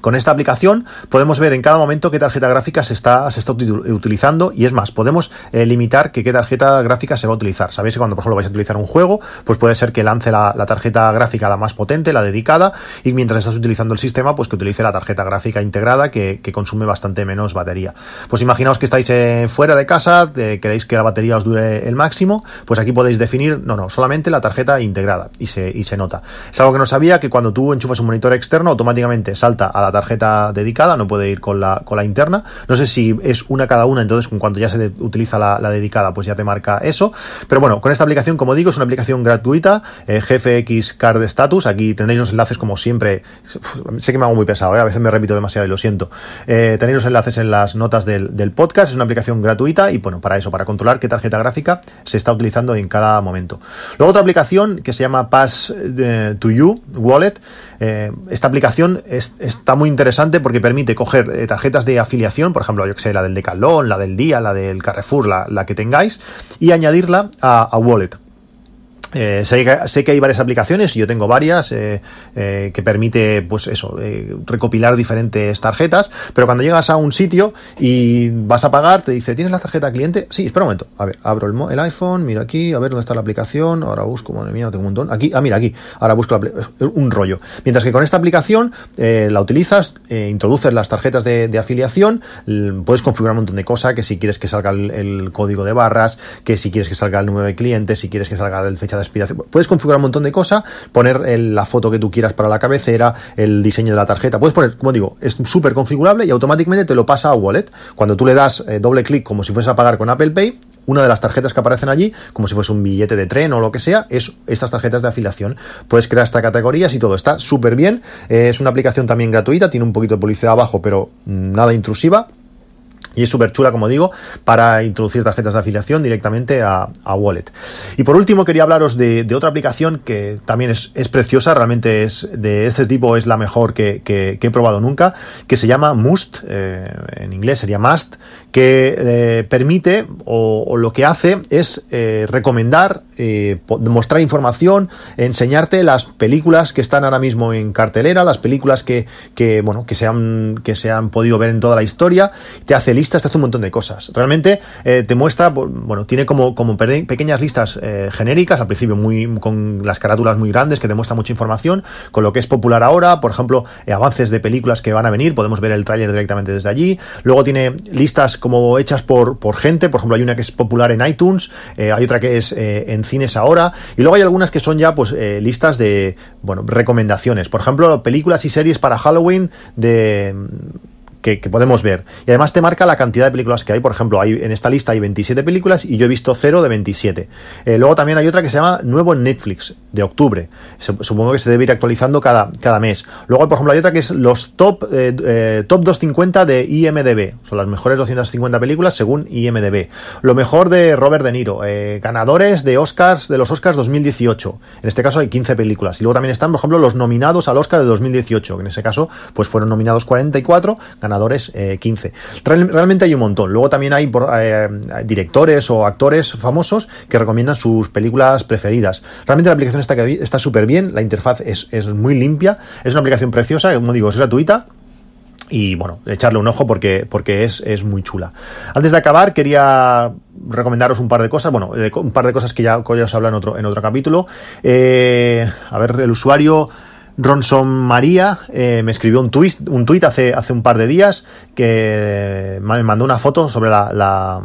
Con 0.00 0.14
esta 0.14 0.30
aplicación 0.30 0.84
podemos 1.08 1.40
ver 1.40 1.52
en 1.52 1.62
cada 1.62 1.78
momento 1.78 2.10
qué 2.10 2.18
tarjeta 2.18 2.48
gráfica 2.48 2.82
se 2.84 2.94
está, 2.94 3.30
se 3.30 3.40
está 3.40 3.52
utilizando 3.52 4.52
y 4.54 4.64
es 4.64 4.72
más, 4.72 4.92
podemos 4.92 5.30
eh, 5.52 5.66
limitar 5.66 6.12
que 6.12 6.22
qué 6.22 6.32
tarjeta 6.32 6.82
gráfica 6.82 7.16
se 7.16 7.26
va 7.26 7.32
a 7.32 7.36
utilizar. 7.36 7.72
Sabéis 7.72 7.94
que 7.94 7.98
cuando 7.98 8.16
por 8.16 8.22
ejemplo 8.22 8.36
vais 8.36 8.46
a 8.46 8.50
utilizar 8.50 8.76
un 8.76 8.84
juego, 8.84 9.20
pues 9.44 9.58
puede 9.58 9.74
ser 9.74 9.92
que 9.92 10.02
lance 10.02 10.30
la, 10.30 10.52
tarjeta 10.66 11.10
gráfica 11.12 11.48
la 11.48 11.56
más 11.56 11.74
potente, 11.74 12.12
la 12.12 12.22
dedicada, 12.22 12.72
y 13.04 13.12
mientras 13.12 13.38
estás 13.40 13.56
utilizando 13.56 13.94
el 13.94 14.00
sistema, 14.00 14.34
pues 14.34 14.48
que 14.48 14.56
utilice 14.56 14.82
la 14.82 14.92
tarjeta 14.92 15.24
gráfica 15.24 15.62
integrada 15.62 16.10
que, 16.10 16.40
consume 16.52 16.86
bastante 16.86 17.24
menos 17.26 17.52
batería. 17.52 17.92
Pues 18.30 18.40
imaginaos 18.40 18.78
que 18.78 18.86
estáis 18.86 19.10
eh, 19.10 19.46
fuera 19.48 19.74
de 19.74 19.84
casa, 19.84 20.30
queréis 20.32 20.86
que 20.86 20.96
la 20.96 21.02
batería 21.02 21.36
os 21.36 21.44
dure 21.44 21.86
el 21.86 21.94
máximo, 21.94 22.44
pues 22.64 22.80
aquí 22.80 22.92
podéis 22.92 23.18
definir, 23.18 23.60
no, 23.62 23.76
no, 23.76 23.90
solamente 23.90 24.30
la 24.30 24.40
tarjeta 24.40 24.80
integrada 24.80 25.28
y 25.38 25.48
se, 25.48 25.70
y 25.70 25.84
se 25.84 25.96
nota. 25.96 26.22
Es 26.50 26.58
algo 26.60 26.72
que 26.72 26.78
no 26.78 26.86
sabía 26.86 27.20
que 27.20 27.28
cuando 27.28 27.52
tú 27.52 27.72
enchufas 27.72 28.00
un 28.00 28.06
monitor 28.06 28.32
externo 28.32 28.70
automáticamente 28.70 29.34
salta 29.34 29.66
a 29.66 29.82
la 29.82 29.85
tarjeta 29.92 30.52
dedicada, 30.52 30.96
no 30.96 31.06
puede 31.06 31.30
ir 31.30 31.40
con 31.40 31.60
la, 31.60 31.82
con 31.84 31.96
la 31.96 32.04
interna. 32.04 32.44
No 32.68 32.76
sé 32.76 32.86
si 32.86 33.18
es 33.22 33.44
una 33.48 33.66
cada 33.66 33.86
una, 33.86 34.02
entonces 34.02 34.30
en 34.32 34.38
cuanto 34.38 34.58
ya 34.58 34.68
se 34.68 34.92
utiliza 34.98 35.38
la, 35.38 35.70
dedicada, 35.70 36.14
pues 36.14 36.26
ya 36.26 36.34
te 36.34 36.44
marca 36.44 36.78
eso. 36.78 37.12
Pero 37.48 37.60
bueno, 37.60 37.80
con 37.80 37.92
esta 37.92 38.04
aplicación, 38.04 38.36
como 38.36 38.54
digo, 38.54 38.70
es 38.70 38.76
una 38.76 38.84
aplicación 38.84 39.22
gratuita, 39.22 39.82
eh, 40.06 40.20
GFX 40.20 40.94
Card 40.94 41.22
Status. 41.24 41.66
Aquí 41.66 41.94
tenéis 41.94 42.18
los 42.18 42.30
enlaces 42.30 42.58
como 42.58 42.76
siempre. 42.76 43.22
Sé 43.98 44.12
que 44.12 44.18
me 44.18 44.24
hago 44.24 44.34
muy 44.34 44.46
pesado, 44.46 44.76
eh, 44.76 44.80
a 44.80 44.84
veces 44.84 45.00
me 45.00 45.10
repito 45.10 45.34
demasiado 45.34 45.66
y 45.66 45.68
lo 45.68 45.76
siento. 45.76 46.10
Eh, 46.46 46.76
tenéis 46.78 46.96
los 46.96 47.06
enlaces 47.06 47.38
en 47.38 47.50
las 47.50 47.76
notas 47.76 48.04
del, 48.04 48.36
del 48.36 48.52
podcast, 48.52 48.90
es 48.90 48.94
una 48.94 49.04
aplicación 49.04 49.42
gratuita 49.42 49.90
y 49.90 49.98
bueno, 49.98 50.20
para 50.20 50.36
eso, 50.36 50.50
para 50.50 50.64
controlar 50.64 51.00
qué 51.00 51.08
tarjeta 51.08 51.38
gráfica 51.38 51.80
se 52.04 52.16
está 52.16 52.32
utilizando 52.32 52.74
en 52.74 52.88
cada 52.88 53.20
momento. 53.20 53.60
Luego 53.98 54.10
otra 54.10 54.22
aplicación 54.22 54.78
que 54.78 54.92
se 54.92 55.02
llama 55.02 55.30
Pass 55.30 55.74
to 56.38 56.50
You 56.50 56.82
Wallet. 56.94 57.34
Esta 57.80 58.48
aplicación 58.48 59.02
está 59.06 59.74
muy 59.74 59.88
interesante 59.88 60.40
porque 60.40 60.60
permite 60.60 60.94
coger 60.94 61.30
eh, 61.30 61.46
tarjetas 61.46 61.84
de 61.84 61.98
afiliación, 61.98 62.52
por 62.52 62.62
ejemplo, 62.62 62.86
yo 62.86 62.94
que 62.94 63.02
sé, 63.02 63.12
la 63.12 63.22
del 63.22 63.34
Decathlon, 63.34 63.88
la 63.88 63.98
del 63.98 64.16
Día, 64.16 64.40
la 64.40 64.54
del 64.54 64.82
Carrefour, 64.82 65.26
la, 65.26 65.66
que 65.66 65.74
tengáis, 65.74 66.20
y 66.60 66.72
añadirla 66.72 67.30
a 67.40 67.76
Wallet. 67.78 68.25
Eh, 69.14 69.42
sé, 69.44 70.04
que 70.04 70.10
hay 70.10 70.20
varias 70.20 70.40
aplicaciones, 70.40 70.96
y 70.96 71.00
yo 71.00 71.06
tengo 71.06 71.28
varias, 71.28 71.72
eh, 71.72 72.00
eh, 72.34 72.70
que 72.74 72.82
permite, 72.82 73.42
pues 73.42 73.66
eso, 73.66 73.96
recopilar 74.46 74.96
diferentes 74.96 75.60
tarjetas, 75.60 76.10
pero 76.34 76.46
cuando 76.46 76.62
llegas 76.62 76.90
a 76.90 76.96
un 76.96 77.12
sitio 77.12 77.54
y 77.78 78.30
vas 78.30 78.64
a 78.64 78.70
pagar, 78.70 79.02
te 79.02 79.12
dice, 79.12 79.34
¿tienes 79.34 79.52
la 79.52 79.58
tarjeta 79.58 79.92
cliente? 79.92 80.26
Sí, 80.30 80.46
espera 80.46 80.64
un 80.64 80.68
momento, 80.68 80.86
a 80.98 81.06
ver, 81.06 81.18
abro 81.22 81.70
el, 81.70 81.78
iPhone, 81.78 82.24
miro 82.24 82.40
aquí, 82.40 82.72
a 82.72 82.78
ver 82.78 82.90
dónde 82.90 83.00
está 83.00 83.14
la 83.14 83.20
aplicación, 83.20 83.82
ahora 83.82 84.02
busco, 84.02 84.32
madre 84.32 84.52
mía, 84.52 84.70
tengo 84.70 84.80
un 84.80 84.94
montón, 84.94 85.12
aquí, 85.12 85.30
ah, 85.34 85.40
mira, 85.40 85.56
aquí, 85.56 85.74
ahora 86.00 86.14
busco 86.14 86.40
un 86.80 87.10
rollo. 87.10 87.40
Mientras 87.64 87.84
que 87.84 87.92
con 87.92 88.02
esta 88.02 88.16
aplicación 88.16 88.72
la 88.96 89.40
utilizas, 89.40 89.94
introduces 90.08 90.72
las 90.72 90.88
tarjetas 90.88 91.24
de, 91.24 91.56
afiliación, 91.58 92.22
puedes 92.84 93.02
configurar 93.02 93.32
un 93.32 93.38
montón 93.38 93.56
de 93.56 93.64
cosas, 93.64 93.94
que 93.94 94.02
si 94.02 94.18
quieres 94.18 94.38
que 94.38 94.48
salga 94.48 94.70
el, 94.70 94.90
el, 94.90 95.32
código 95.32 95.64
de 95.64 95.72
barras, 95.72 96.18
que 96.44 96.56
si 96.56 96.70
quieres 96.70 96.88
que 96.88 96.94
salga 96.94 97.20
el 97.20 97.26
número 97.26 97.46
de 97.46 97.54
clientes, 97.54 97.98
si 97.98 98.08
quieres 98.08 98.28
que 98.28 98.36
salga 98.36 98.66
el 98.66 98.76
fecha 98.76 98.95
de 98.98 99.02
expiración. 99.02 99.44
Puedes 99.50 99.68
configurar 99.68 99.96
un 99.96 100.02
montón 100.02 100.22
de 100.22 100.32
cosas, 100.32 100.64
poner 100.92 101.20
la 101.38 101.64
foto 101.64 101.90
que 101.90 101.98
tú 101.98 102.10
quieras 102.10 102.32
para 102.32 102.48
la 102.48 102.58
cabecera, 102.58 103.14
el 103.36 103.62
diseño 103.62 103.92
de 103.92 103.96
la 103.96 104.06
tarjeta. 104.06 104.38
Puedes 104.38 104.54
poner, 104.54 104.76
como 104.76 104.92
digo, 104.92 105.16
es 105.20 105.38
súper 105.44 105.74
configurable 105.74 106.24
y 106.24 106.30
automáticamente 106.30 106.84
te 106.84 106.94
lo 106.94 107.06
pasa 107.06 107.30
a 107.30 107.34
Wallet. 107.34 107.66
Cuando 107.94 108.16
tú 108.16 108.26
le 108.26 108.34
das 108.34 108.64
eh, 108.68 108.78
doble 108.80 109.02
clic 109.02 109.22
como 109.22 109.42
si 109.42 109.52
fuese 109.52 109.70
a 109.70 109.74
pagar 109.74 109.98
con 109.98 110.10
Apple 110.10 110.30
Pay, 110.30 110.58
una 110.86 111.02
de 111.02 111.08
las 111.08 111.20
tarjetas 111.20 111.52
que 111.52 111.60
aparecen 111.60 111.88
allí, 111.88 112.12
como 112.32 112.48
si 112.48 112.54
fuese 112.54 112.72
un 112.72 112.82
billete 112.82 113.16
de 113.16 113.26
tren 113.26 113.52
o 113.52 113.60
lo 113.60 113.72
que 113.72 113.78
sea, 113.78 114.06
es 114.08 114.32
estas 114.46 114.70
tarjetas 114.70 115.02
de 115.02 115.08
afiliación. 115.08 115.56
Puedes 115.88 116.08
crear 116.08 116.24
estas 116.24 116.42
categorías 116.42 116.94
y 116.94 116.98
todo. 116.98 117.14
Está 117.14 117.38
súper 117.38 117.76
bien. 117.76 118.02
Eh, 118.28 118.48
es 118.48 118.60
una 118.60 118.70
aplicación 118.70 119.06
también 119.06 119.30
gratuita, 119.30 119.68
tiene 119.68 119.84
un 119.84 119.92
poquito 119.92 120.14
de 120.14 120.20
publicidad 120.20 120.52
abajo, 120.52 120.80
pero 120.80 121.10
nada 121.26 121.74
intrusiva. 121.74 122.28
Y 123.16 123.24
es 123.24 123.28
súper 123.28 123.50
chula, 123.50 123.72
como 123.72 123.88
digo, 123.88 124.12
para 124.44 124.84
introducir 124.84 125.24
tarjetas 125.24 125.54
de 125.54 125.60
afiliación 125.60 126.02
directamente 126.02 126.62
a, 126.62 126.88
Wallet. 127.16 127.46
Y 127.96 128.04
por 128.04 128.14
último, 128.14 128.44
quería 128.44 128.62
hablaros 128.62 128.96
de, 128.96 129.26
otra 129.34 129.48
aplicación 129.48 130.00
que 130.04 130.38
también 130.44 130.70
es, 130.70 131.08
preciosa, 131.08 131.54
realmente 131.54 132.04
es 132.04 132.28
de 132.32 132.66
este 132.66 132.86
tipo 132.86 133.16
es 133.16 133.26
la 133.26 133.36
mejor 133.36 133.74
que, 133.74 134.02
he 134.06 134.50
probado 134.50 134.80
nunca, 134.80 135.14
que 135.46 135.56
se 135.56 135.66
llama 135.66 135.94
Must, 135.94 136.38
eh, 136.46 136.92
en 137.16 137.32
inglés 137.32 137.60
sería 137.60 137.78
Must, 137.78 138.16
que 138.52 138.94
eh, 138.98 139.44
permite 139.48 140.06
o, 140.24 140.76
lo 140.76 140.92
que 140.92 141.04
hace 141.04 141.40
es 141.50 141.86
eh, 141.90 142.26
recomendar, 142.28 143.02
mostrar 143.68 144.20
información, 144.20 144.88
enseñarte 145.16 145.82
las 145.82 146.06
películas 146.06 146.72
que 146.72 146.80
están 146.80 147.04
ahora 147.04 147.18
mismo 147.18 147.52
en 147.52 147.72
cartelera, 147.72 148.24
las 148.24 148.38
películas 148.38 148.82
que, 148.82 149.06
bueno, 149.62 149.86
que 149.86 149.94
se, 149.94 150.06
han, 150.06 150.60
que 150.62 150.74
se 150.74 150.90
han 150.90 151.10
podido 151.10 151.38
ver 151.38 151.50
en 151.50 151.60
toda 151.60 151.76
la 151.76 151.82
historia, 151.82 152.32
te 152.64 152.74
hace 152.74 152.96
te 153.10 153.16
hace 153.16 153.36
un 153.36 153.42
montón 153.42 153.60
de 153.60 153.70
cosas. 153.70 154.10
Realmente 154.14 154.60
eh, 154.84 155.04
te 155.06 155.14
muestra, 155.14 155.50
bueno, 155.50 156.06
tiene 156.06 156.24
como, 156.24 156.54
como 156.54 156.76
pequeñas 156.76 157.40
listas 157.40 157.78
eh, 157.82 158.08
genéricas, 158.10 158.60
al 158.60 158.66
principio 158.66 158.96
muy 158.96 159.26
con 159.38 159.82
las 159.84 159.98
carátulas 159.98 160.38
muy 160.38 160.50
grandes 160.50 160.80
que 160.80 160.88
demuestra 160.88 161.14
mucha 161.14 161.32
información, 161.32 161.84
con 162.10 162.24
lo 162.24 162.32
que 162.32 162.38
es 162.38 162.46
popular 162.46 162.82
ahora, 162.82 163.20
por 163.20 163.30
ejemplo, 163.30 163.64
eh, 163.86 163.92
avances 163.92 164.30
de 164.30 164.40
películas 164.40 164.82
que 164.82 164.92
van 164.92 165.06
a 165.06 165.10
venir, 165.10 165.34
podemos 165.34 165.60
ver 165.60 165.72
el 165.72 165.84
tráiler 165.84 166.10
directamente 166.10 166.52
desde 166.52 166.68
allí. 166.68 166.98
Luego 167.22 167.44
tiene 167.44 167.76
listas 167.90 168.38
como 168.38 168.78
hechas 168.78 169.02
por, 169.02 169.38
por 169.38 169.56
gente, 169.56 169.88
por 169.88 169.98
ejemplo, 169.98 170.16
hay 170.16 170.22
una 170.22 170.34
que 170.34 170.42
es 170.42 170.50
popular 170.50 170.90
en 170.92 171.06
iTunes, 171.06 171.50
hay 171.76 172.04
otra 172.04 172.20
que 172.20 172.38
es 172.38 172.52
en 172.52 173.04
cines 173.06 173.36
ahora, 173.36 173.72
y 173.96 174.02
luego 174.02 174.16
hay 174.16 174.22
algunas 174.22 174.50
que 174.50 174.60
son 174.60 174.78
ya 174.78 174.94
pues 174.94 175.12
listas 175.12 175.78
de, 175.78 176.16
bueno, 176.42 176.62
recomendaciones. 176.66 177.48
Por 177.48 177.60
ejemplo, 177.60 178.02
películas 178.02 178.44
y 178.44 178.50
series 178.50 178.78
para 178.78 178.98
Halloween 178.98 179.50
de 179.76 180.34
que, 181.34 181.50
podemos 181.50 181.82
ver. 181.82 182.04
Y 182.26 182.30
además 182.30 182.52
te 182.52 182.60
marca 182.60 182.86
la 182.86 182.96
cantidad 182.96 183.26
de 183.26 183.30
películas 183.32 183.64
que 183.64 183.72
hay. 183.72 183.80
Por 183.80 183.92
ejemplo, 183.92 184.20
hay, 184.20 184.34
en 184.34 184.52
esta 184.52 184.70
lista 184.70 184.92
hay 184.92 185.00
27 185.00 185.42
películas 185.42 185.84
y 185.84 185.96
yo 185.96 186.06
he 186.06 186.08
visto 186.08 186.34
0 186.34 186.62
de 186.62 186.68
27. 186.68 187.28
Eh, 187.64 187.78
luego 187.78 187.94
también 187.94 188.18
hay 188.18 188.26
otra 188.28 188.42
que 188.42 188.48
se 188.48 188.56
llama 188.56 188.80
Nuevo 188.84 189.12
en 189.12 189.24
Netflix, 189.24 189.74
de 189.96 190.04
octubre. 190.04 190.48
Supongo 190.78 191.32
que 191.32 191.38
se 191.38 191.50
debe 191.50 191.64
ir 191.64 191.72
actualizando 191.72 192.20
cada, 192.20 192.50
cada 192.60 192.78
mes. 192.78 193.04
Luego, 193.26 193.48
por 193.48 193.56
ejemplo, 193.56 193.72
hay 193.72 193.80
otra 193.80 193.92
que 193.92 193.98
es 193.98 194.12
los 194.12 194.52
top, 194.52 194.84
eh, 194.92 195.16
eh, 195.24 195.64
top 195.66 195.80
250 195.84 196.46
de 196.46 196.64
IMDB. 196.64 197.34
Son 197.42 197.58
las 197.58 197.66
mejores 197.66 197.98
250 197.98 198.60
películas 198.60 198.94
según 198.94 199.26
IMDB. 199.28 199.88
Lo 200.22 200.34
mejor 200.34 200.68
de 200.68 200.94
Robert 200.94 201.24
De 201.24 201.32
Niro. 201.32 201.60
ganadores 202.00 202.62
de 202.62 202.78
Oscars, 202.78 203.26
de 203.26 203.38
los 203.38 203.50
Oscars 203.50 203.76
2018. 203.76 204.60
En 204.82 204.88
este 204.88 205.02
caso 205.02 205.18
hay 205.18 205.28
15 205.28 205.56
películas. 205.56 206.00
Y 206.00 206.04
luego 206.04 206.14
también 206.14 206.32
están, 206.32 206.52
por 206.52 206.60
ejemplo, 206.60 206.78
los 206.78 206.94
nominados 206.94 207.48
al 207.48 207.58
Oscar 207.58 207.80
de 207.80 207.86
2018. 207.86 208.56
Que 208.56 208.60
en 208.60 208.66
ese 208.68 208.82
caso, 208.82 209.08
pues 209.34 209.48
fueron 209.48 209.68
nominados 209.68 210.04
44, 210.04 210.78
ganadores 211.00 211.52
15. 211.80 212.08
Eh, 212.08 212.12
realmente 212.44 213.04
hay 213.04 213.14
un 213.14 213.20
montón. 213.20 213.52
Luego 213.52 213.68
también 213.68 213.92
hay 213.92 214.10
eh, 214.40 214.68
directores 215.04 215.70
o 215.70 215.86
actores 215.86 216.32
famosos 216.32 216.88
que 217.08 217.18
recomiendan 217.18 217.56
sus 217.56 217.88
películas 217.88 218.44
preferidas. 218.44 219.02
Realmente 219.26 219.48
la 219.48 219.54
aplicación 219.54 219.80
está, 219.92 220.06
está 220.06 220.38
súper 220.38 220.66
bien, 220.66 220.94
la 220.94 221.02
interfaz 221.02 221.40
es, 221.40 221.68
muy 221.88 222.18
limpia, 222.18 222.58
es 222.84 222.92
una 222.92 223.00
aplicación 223.00 223.30
preciosa, 223.30 223.74
como 223.74 223.92
digo, 223.92 224.08
es 224.08 224.16
gratuita 224.16 224.66
y 225.48 225.76
bueno, 225.76 226.00
echarle 226.06 226.38
un 226.38 226.48
ojo 226.48 226.66
porque, 226.66 227.06
es, 227.44 227.84
muy 227.84 228.02
chula. 228.02 228.32
Antes 228.74 228.92
de 228.92 228.98
acabar, 228.98 229.32
quería 229.32 230.10
recomendaros 230.48 230.98
un 230.98 231.08
par 231.08 231.22
de 231.22 231.28
cosas, 231.28 231.52
bueno, 231.52 231.72
un 231.94 232.10
par 232.10 232.26
de 232.26 232.32
cosas 232.32 232.52
que 232.52 232.62
ya, 232.62 232.78
os 232.78 233.14
hablo 233.14 233.28
en 233.28 233.34
otro, 233.34 233.56
en 233.56 233.64
otro 233.64 233.80
capítulo. 233.80 234.26
Eh, 234.62 235.48
a 235.70 235.78
ver, 235.78 236.00
el 236.00 236.10
usuario 236.10 236.68
Ronson 237.18 237.68
María 237.68 238.38
eh, 238.52 238.82
me 238.84 238.92
escribió 238.92 239.20
un 239.20 239.30
tweet, 239.30 239.54
un 239.68 239.86
tweet 239.86 240.04
hace, 240.04 240.34
hace 240.34 240.52
un 240.52 240.62
par 240.62 240.78
de 240.78 240.86
días 240.86 241.24
que 241.54 242.58
me 242.60 242.82
mandó 242.82 243.04
una 243.04 243.18
foto 243.18 243.48
sobre 243.48 243.70
la, 243.70 244.42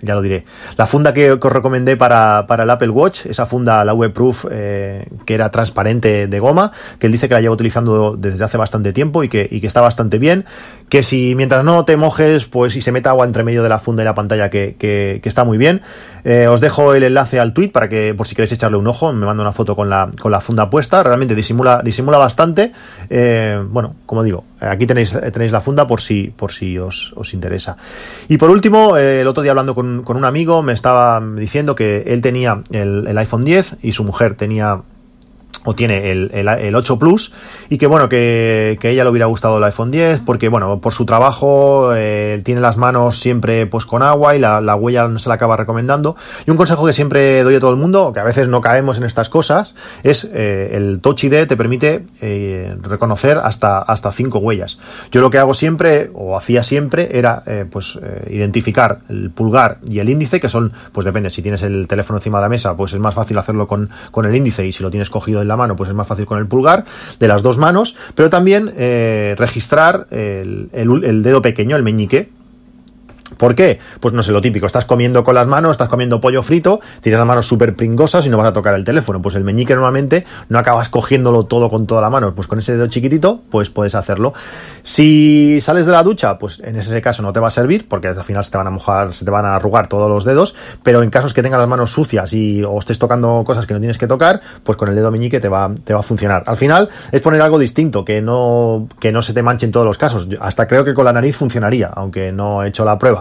ya 0.00 0.14
lo 0.14 0.22
diré. 0.22 0.44
La 0.76 0.86
funda 0.86 1.12
que, 1.12 1.32
os 1.32 1.52
recomendé 1.52 1.96
para, 1.96 2.46
para, 2.46 2.62
el 2.62 2.70
Apple 2.70 2.90
Watch, 2.90 3.26
esa 3.26 3.46
funda, 3.46 3.84
la 3.84 3.94
Webproof, 3.94 4.46
eh, 4.50 5.06
que 5.24 5.34
era 5.34 5.50
transparente 5.50 6.26
de 6.26 6.40
goma, 6.40 6.72
que 6.98 7.06
él 7.06 7.12
dice 7.12 7.28
que 7.28 7.34
la 7.34 7.40
lleva 7.40 7.54
utilizando 7.54 8.16
desde 8.16 8.44
hace 8.44 8.56
bastante 8.56 8.92
tiempo 8.92 9.24
y 9.24 9.28
que, 9.28 9.48
y 9.50 9.60
que 9.60 9.66
está 9.66 9.80
bastante 9.80 10.18
bien. 10.18 10.44
Que 10.88 11.02
si 11.02 11.34
mientras 11.34 11.64
no 11.64 11.84
te 11.84 11.96
mojes, 11.96 12.46
pues 12.46 12.72
si 12.72 12.80
se 12.80 12.92
mete 12.92 13.08
agua 13.08 13.26
entre 13.26 13.44
medio 13.44 13.62
de 13.62 13.68
la 13.68 13.78
funda 13.78 14.02
y 14.02 14.06
la 14.06 14.14
pantalla, 14.14 14.48
que, 14.50 14.76
que, 14.78 15.20
está 15.24 15.44
muy 15.44 15.58
bien. 15.58 15.82
Eh, 16.24 16.46
os 16.48 16.60
dejo 16.60 16.94
el 16.94 17.02
enlace 17.02 17.38
al 17.38 17.52
tweet 17.52 17.68
para 17.68 17.88
que, 17.88 18.14
por 18.14 18.26
si 18.26 18.34
queréis 18.34 18.52
echarle 18.52 18.78
un 18.78 18.86
ojo, 18.86 19.12
me 19.12 19.26
mando 19.26 19.42
una 19.42 19.52
foto 19.52 19.76
con 19.76 19.90
la, 19.90 20.10
con 20.18 20.32
la 20.32 20.40
funda 20.40 20.70
puesta. 20.70 21.02
Realmente 21.02 21.34
disimula, 21.34 21.82
disimula 21.82 22.16
bastante. 22.16 22.72
Eh, 23.10 23.62
bueno, 23.68 23.96
como 24.06 24.22
digo, 24.22 24.44
aquí 24.60 24.86
tenéis, 24.86 25.18
tenéis 25.32 25.52
la 25.52 25.60
funda 25.60 25.86
por 25.86 26.00
si, 26.00 26.32
por 26.34 26.52
si 26.52 26.78
os, 26.78 27.12
os 27.16 27.34
interesa. 27.34 27.76
Y 28.28 28.38
por 28.38 28.48
último, 28.48 28.96
eh, 28.96 29.20
el 29.20 29.26
otro 29.26 29.42
día 29.42 29.52
hablando 29.52 29.74
con, 29.74 29.87
con, 30.04 30.16
un 30.16 30.24
amigo 30.24 30.62
me 30.62 30.72
estaba 30.72 31.20
diciendo 31.20 31.74
que 31.74 32.04
él 32.06 32.20
tenía 32.20 32.62
el, 32.70 33.06
el 33.06 33.18
iPhone 33.18 33.42
10 33.42 33.78
y 33.82 33.92
su 33.92 34.04
mujer 34.04 34.34
tenía 34.34 34.82
tiene 35.74 36.10
el, 36.10 36.30
el, 36.32 36.48
el, 36.48 36.74
8 36.74 36.98
Plus 36.98 37.32
y 37.68 37.78
que 37.78 37.86
bueno, 37.86 38.08
que, 38.08 38.78
que, 38.80 38.90
ella 38.90 39.04
le 39.04 39.10
hubiera 39.10 39.26
gustado 39.26 39.58
el 39.58 39.64
iPhone 39.64 39.90
10 39.90 40.20
porque 40.20 40.48
bueno, 40.48 40.80
por 40.80 40.92
su 40.92 41.04
trabajo 41.04 41.94
eh, 41.94 42.40
tiene 42.44 42.60
las 42.60 42.76
manos 42.76 43.18
siempre 43.18 43.66
pues 43.66 43.84
con 43.86 44.02
agua 44.02 44.36
y 44.36 44.38
la, 44.38 44.60
la, 44.60 44.74
huella 44.76 45.08
no 45.08 45.18
se 45.18 45.28
la 45.28 45.34
acaba 45.36 45.56
recomendando 45.56 46.16
y 46.46 46.50
un 46.50 46.56
consejo 46.56 46.86
que 46.86 46.92
siempre 46.92 47.42
doy 47.42 47.56
a 47.56 47.60
todo 47.60 47.70
el 47.70 47.76
mundo, 47.76 48.12
que 48.12 48.20
a 48.20 48.24
veces 48.24 48.48
no 48.48 48.60
caemos 48.60 48.96
en 48.96 49.04
estas 49.04 49.28
cosas, 49.28 49.74
es 50.02 50.28
eh, 50.32 50.70
el 50.72 51.00
Touch 51.00 51.24
ID 51.24 51.46
te 51.46 51.56
permite 51.56 52.06
eh, 52.20 52.76
reconocer 52.82 53.38
hasta 53.38 53.78
hasta 53.78 54.12
cinco 54.12 54.38
huellas. 54.38 54.78
Yo 55.10 55.20
lo 55.20 55.30
que 55.30 55.38
hago 55.38 55.54
siempre 55.54 56.10
o 56.14 56.36
hacía 56.36 56.62
siempre 56.62 57.18
era 57.18 57.42
eh, 57.46 57.64
pues 57.70 57.98
identificar 58.28 58.98
el 59.08 59.30
pulgar 59.30 59.78
y 59.88 59.98
el 59.98 60.08
índice 60.08 60.40
que 60.40 60.48
son, 60.48 60.72
pues 60.92 61.04
depende, 61.04 61.30
si 61.30 61.42
tienes 61.42 61.62
el 61.62 61.88
teléfono 61.88 62.18
encima 62.18 62.38
de 62.38 62.42
la 62.42 62.48
mesa 62.48 62.76
pues 62.76 62.92
es 62.92 63.00
más 63.00 63.14
fácil 63.14 63.38
hacerlo 63.38 63.66
con, 63.66 63.90
con 64.10 64.26
el 64.26 64.34
índice 64.34 64.66
y 64.66 64.72
si 64.72 64.82
lo 64.82 64.90
tienes 64.90 65.10
cogido 65.10 65.42
en 65.42 65.48
la 65.48 65.56
mano, 65.58 65.76
pues 65.76 65.90
es 65.90 65.94
más 65.94 66.08
fácil 66.08 66.24
con 66.24 66.38
el 66.38 66.46
pulgar, 66.46 66.84
de 67.18 67.28
las 67.28 67.42
dos 67.42 67.58
manos, 67.58 67.94
pero 68.14 68.30
también 68.30 68.72
eh, 68.76 69.34
registrar 69.36 70.06
el, 70.10 70.70
el, 70.72 71.04
el, 71.04 71.22
dedo 71.22 71.42
pequeño, 71.42 71.76
el 71.76 71.82
meñique, 71.82 72.30
¿Por 73.36 73.54
qué? 73.54 73.78
Pues 74.00 74.14
no 74.14 74.22
sé, 74.22 74.32
lo 74.32 74.40
típico, 74.40 74.66
estás 74.66 74.84
comiendo 74.84 75.22
con 75.22 75.34
las 75.34 75.46
manos, 75.46 75.72
estás 75.72 75.88
comiendo 75.88 76.20
pollo 76.20 76.42
frito, 76.42 76.80
tienes 77.02 77.18
las 77.18 77.26
manos 77.26 77.46
súper 77.46 77.76
pringosas 77.76 78.26
y 78.26 78.30
no 78.30 78.38
vas 78.38 78.48
a 78.48 78.52
tocar 78.52 78.74
el 78.74 78.84
teléfono. 78.84 79.20
Pues 79.20 79.34
el 79.34 79.44
meñique 79.44 79.74
normalmente 79.74 80.24
no 80.48 80.58
acabas 80.58 80.88
cogiéndolo 80.88 81.44
todo 81.44 81.68
con 81.68 81.86
toda 81.86 82.00
la 82.00 82.10
mano, 82.10 82.34
pues 82.34 82.46
con 82.46 82.58
ese 82.58 82.72
dedo 82.72 82.86
chiquitito, 82.86 83.42
pues 83.50 83.70
puedes 83.70 83.94
hacerlo. 83.94 84.32
Si 84.82 85.60
sales 85.60 85.86
de 85.86 85.92
la 85.92 86.02
ducha, 86.02 86.38
pues 86.38 86.60
en 86.60 86.76
ese 86.76 87.00
caso 87.00 87.22
no 87.22 87.32
te 87.32 87.40
va 87.40 87.48
a 87.48 87.50
servir, 87.50 87.86
porque 87.86 88.08
al 88.08 88.24
final 88.24 88.44
se 88.44 88.50
te 88.50 88.56
van 88.56 88.66
a 88.66 88.70
mojar, 88.70 89.12
se 89.12 89.24
te 89.24 89.30
van 89.30 89.44
a 89.44 89.56
arrugar 89.56 89.88
todos 89.88 90.08
los 90.08 90.24
dedos, 90.24 90.54
pero 90.82 91.02
en 91.02 91.10
casos 91.10 91.34
que 91.34 91.42
tengas 91.42 91.60
las 91.60 91.68
manos 91.68 91.90
sucias 91.90 92.32
y 92.32 92.64
o 92.64 92.78
estés 92.78 92.98
tocando 92.98 93.44
cosas 93.44 93.66
que 93.66 93.74
no 93.74 93.80
tienes 93.80 93.98
que 93.98 94.06
tocar, 94.06 94.40
pues 94.62 94.78
con 94.78 94.88
el 94.88 94.94
dedo 94.94 95.10
meñique 95.10 95.40
te 95.40 95.48
va, 95.48 95.70
te 95.84 95.92
va 95.92 96.00
a 96.00 96.02
funcionar. 96.02 96.44
Al 96.46 96.56
final 96.56 96.88
es 97.12 97.20
poner 97.20 97.42
algo 97.42 97.58
distinto, 97.58 98.04
que 98.04 98.22
no, 98.22 98.88
que 99.00 99.12
no 99.12 99.22
se 99.22 99.34
te 99.34 99.42
manche 99.42 99.66
en 99.66 99.72
todos 99.72 99.86
los 99.86 99.98
casos. 99.98 100.28
Hasta 100.40 100.66
creo 100.66 100.84
que 100.84 100.94
con 100.94 101.04
la 101.04 101.12
nariz 101.12 101.36
funcionaría, 101.36 101.88
aunque 101.88 102.32
no 102.32 102.62
he 102.62 102.68
hecho 102.68 102.84
la 102.84 102.98
prueba. 102.98 103.17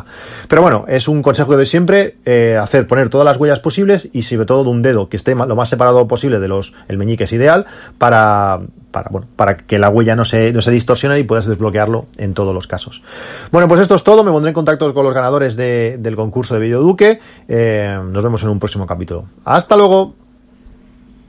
Pero 0.48 0.62
bueno, 0.62 0.86
es 0.88 1.08
un 1.08 1.22
consejo 1.22 1.50
que 1.50 1.56
doy 1.56 1.66
siempre, 1.66 2.18
eh, 2.25 2.58
hacer, 2.62 2.88
poner 2.88 3.10
todas 3.10 3.25
las 3.25 3.38
huellas 3.38 3.60
posibles 3.60 4.10
y 4.13 4.24
sobre 4.24 4.46
todo 4.46 4.63
de 4.63 4.70
un 4.70 4.82
dedo 4.82 5.10
que 5.10 5.18
esté 5.18 5.36
lo 5.36 5.56
más 5.56 5.70
separado 5.70 6.08
posible 6.08 6.39
de 6.39 6.48
los, 6.48 6.74
el 6.88 6.98
meñique 6.98 7.25
es 7.25 7.34
ideal 7.34 7.66
para, 7.98 8.62
para, 8.92 9.10
bueno, 9.10 9.27
para 9.36 9.58
que 9.58 9.80
la 9.80 9.89
huella 9.89 10.16
no 10.16 10.25
se, 10.25 10.51
no 10.54 10.62
se 10.62 10.72
distorsione 10.72 11.20
y 11.20 11.24
puedas 11.24 11.46
desbloquearlo 11.46 12.08
en 12.18 12.34
todos 12.34 12.54
los 12.54 12.68
casos. 12.68 13.04
Bueno, 13.51 13.68
pues 13.68 13.82
esto 13.82 13.96
es 13.96 14.04
todo, 14.04 14.24
me 14.24 14.32
pondré 14.32 14.50
en 14.50 14.56
contacto 14.56 14.94
con 14.94 15.06
los 15.06 15.13
ganadores 15.13 15.56
de, 15.56 15.98
del 16.00 16.16
concurso 16.16 16.54
de 16.54 16.62
Videoduque, 16.62 17.20
eh, 17.48 18.00
nos 18.12 18.24
vemos 18.24 18.44
en 18.44 18.50
un 18.50 18.60
próximo 18.60 18.86
capítulo. 18.86 19.25
Hasta 19.46 19.75
luego. 19.75 20.26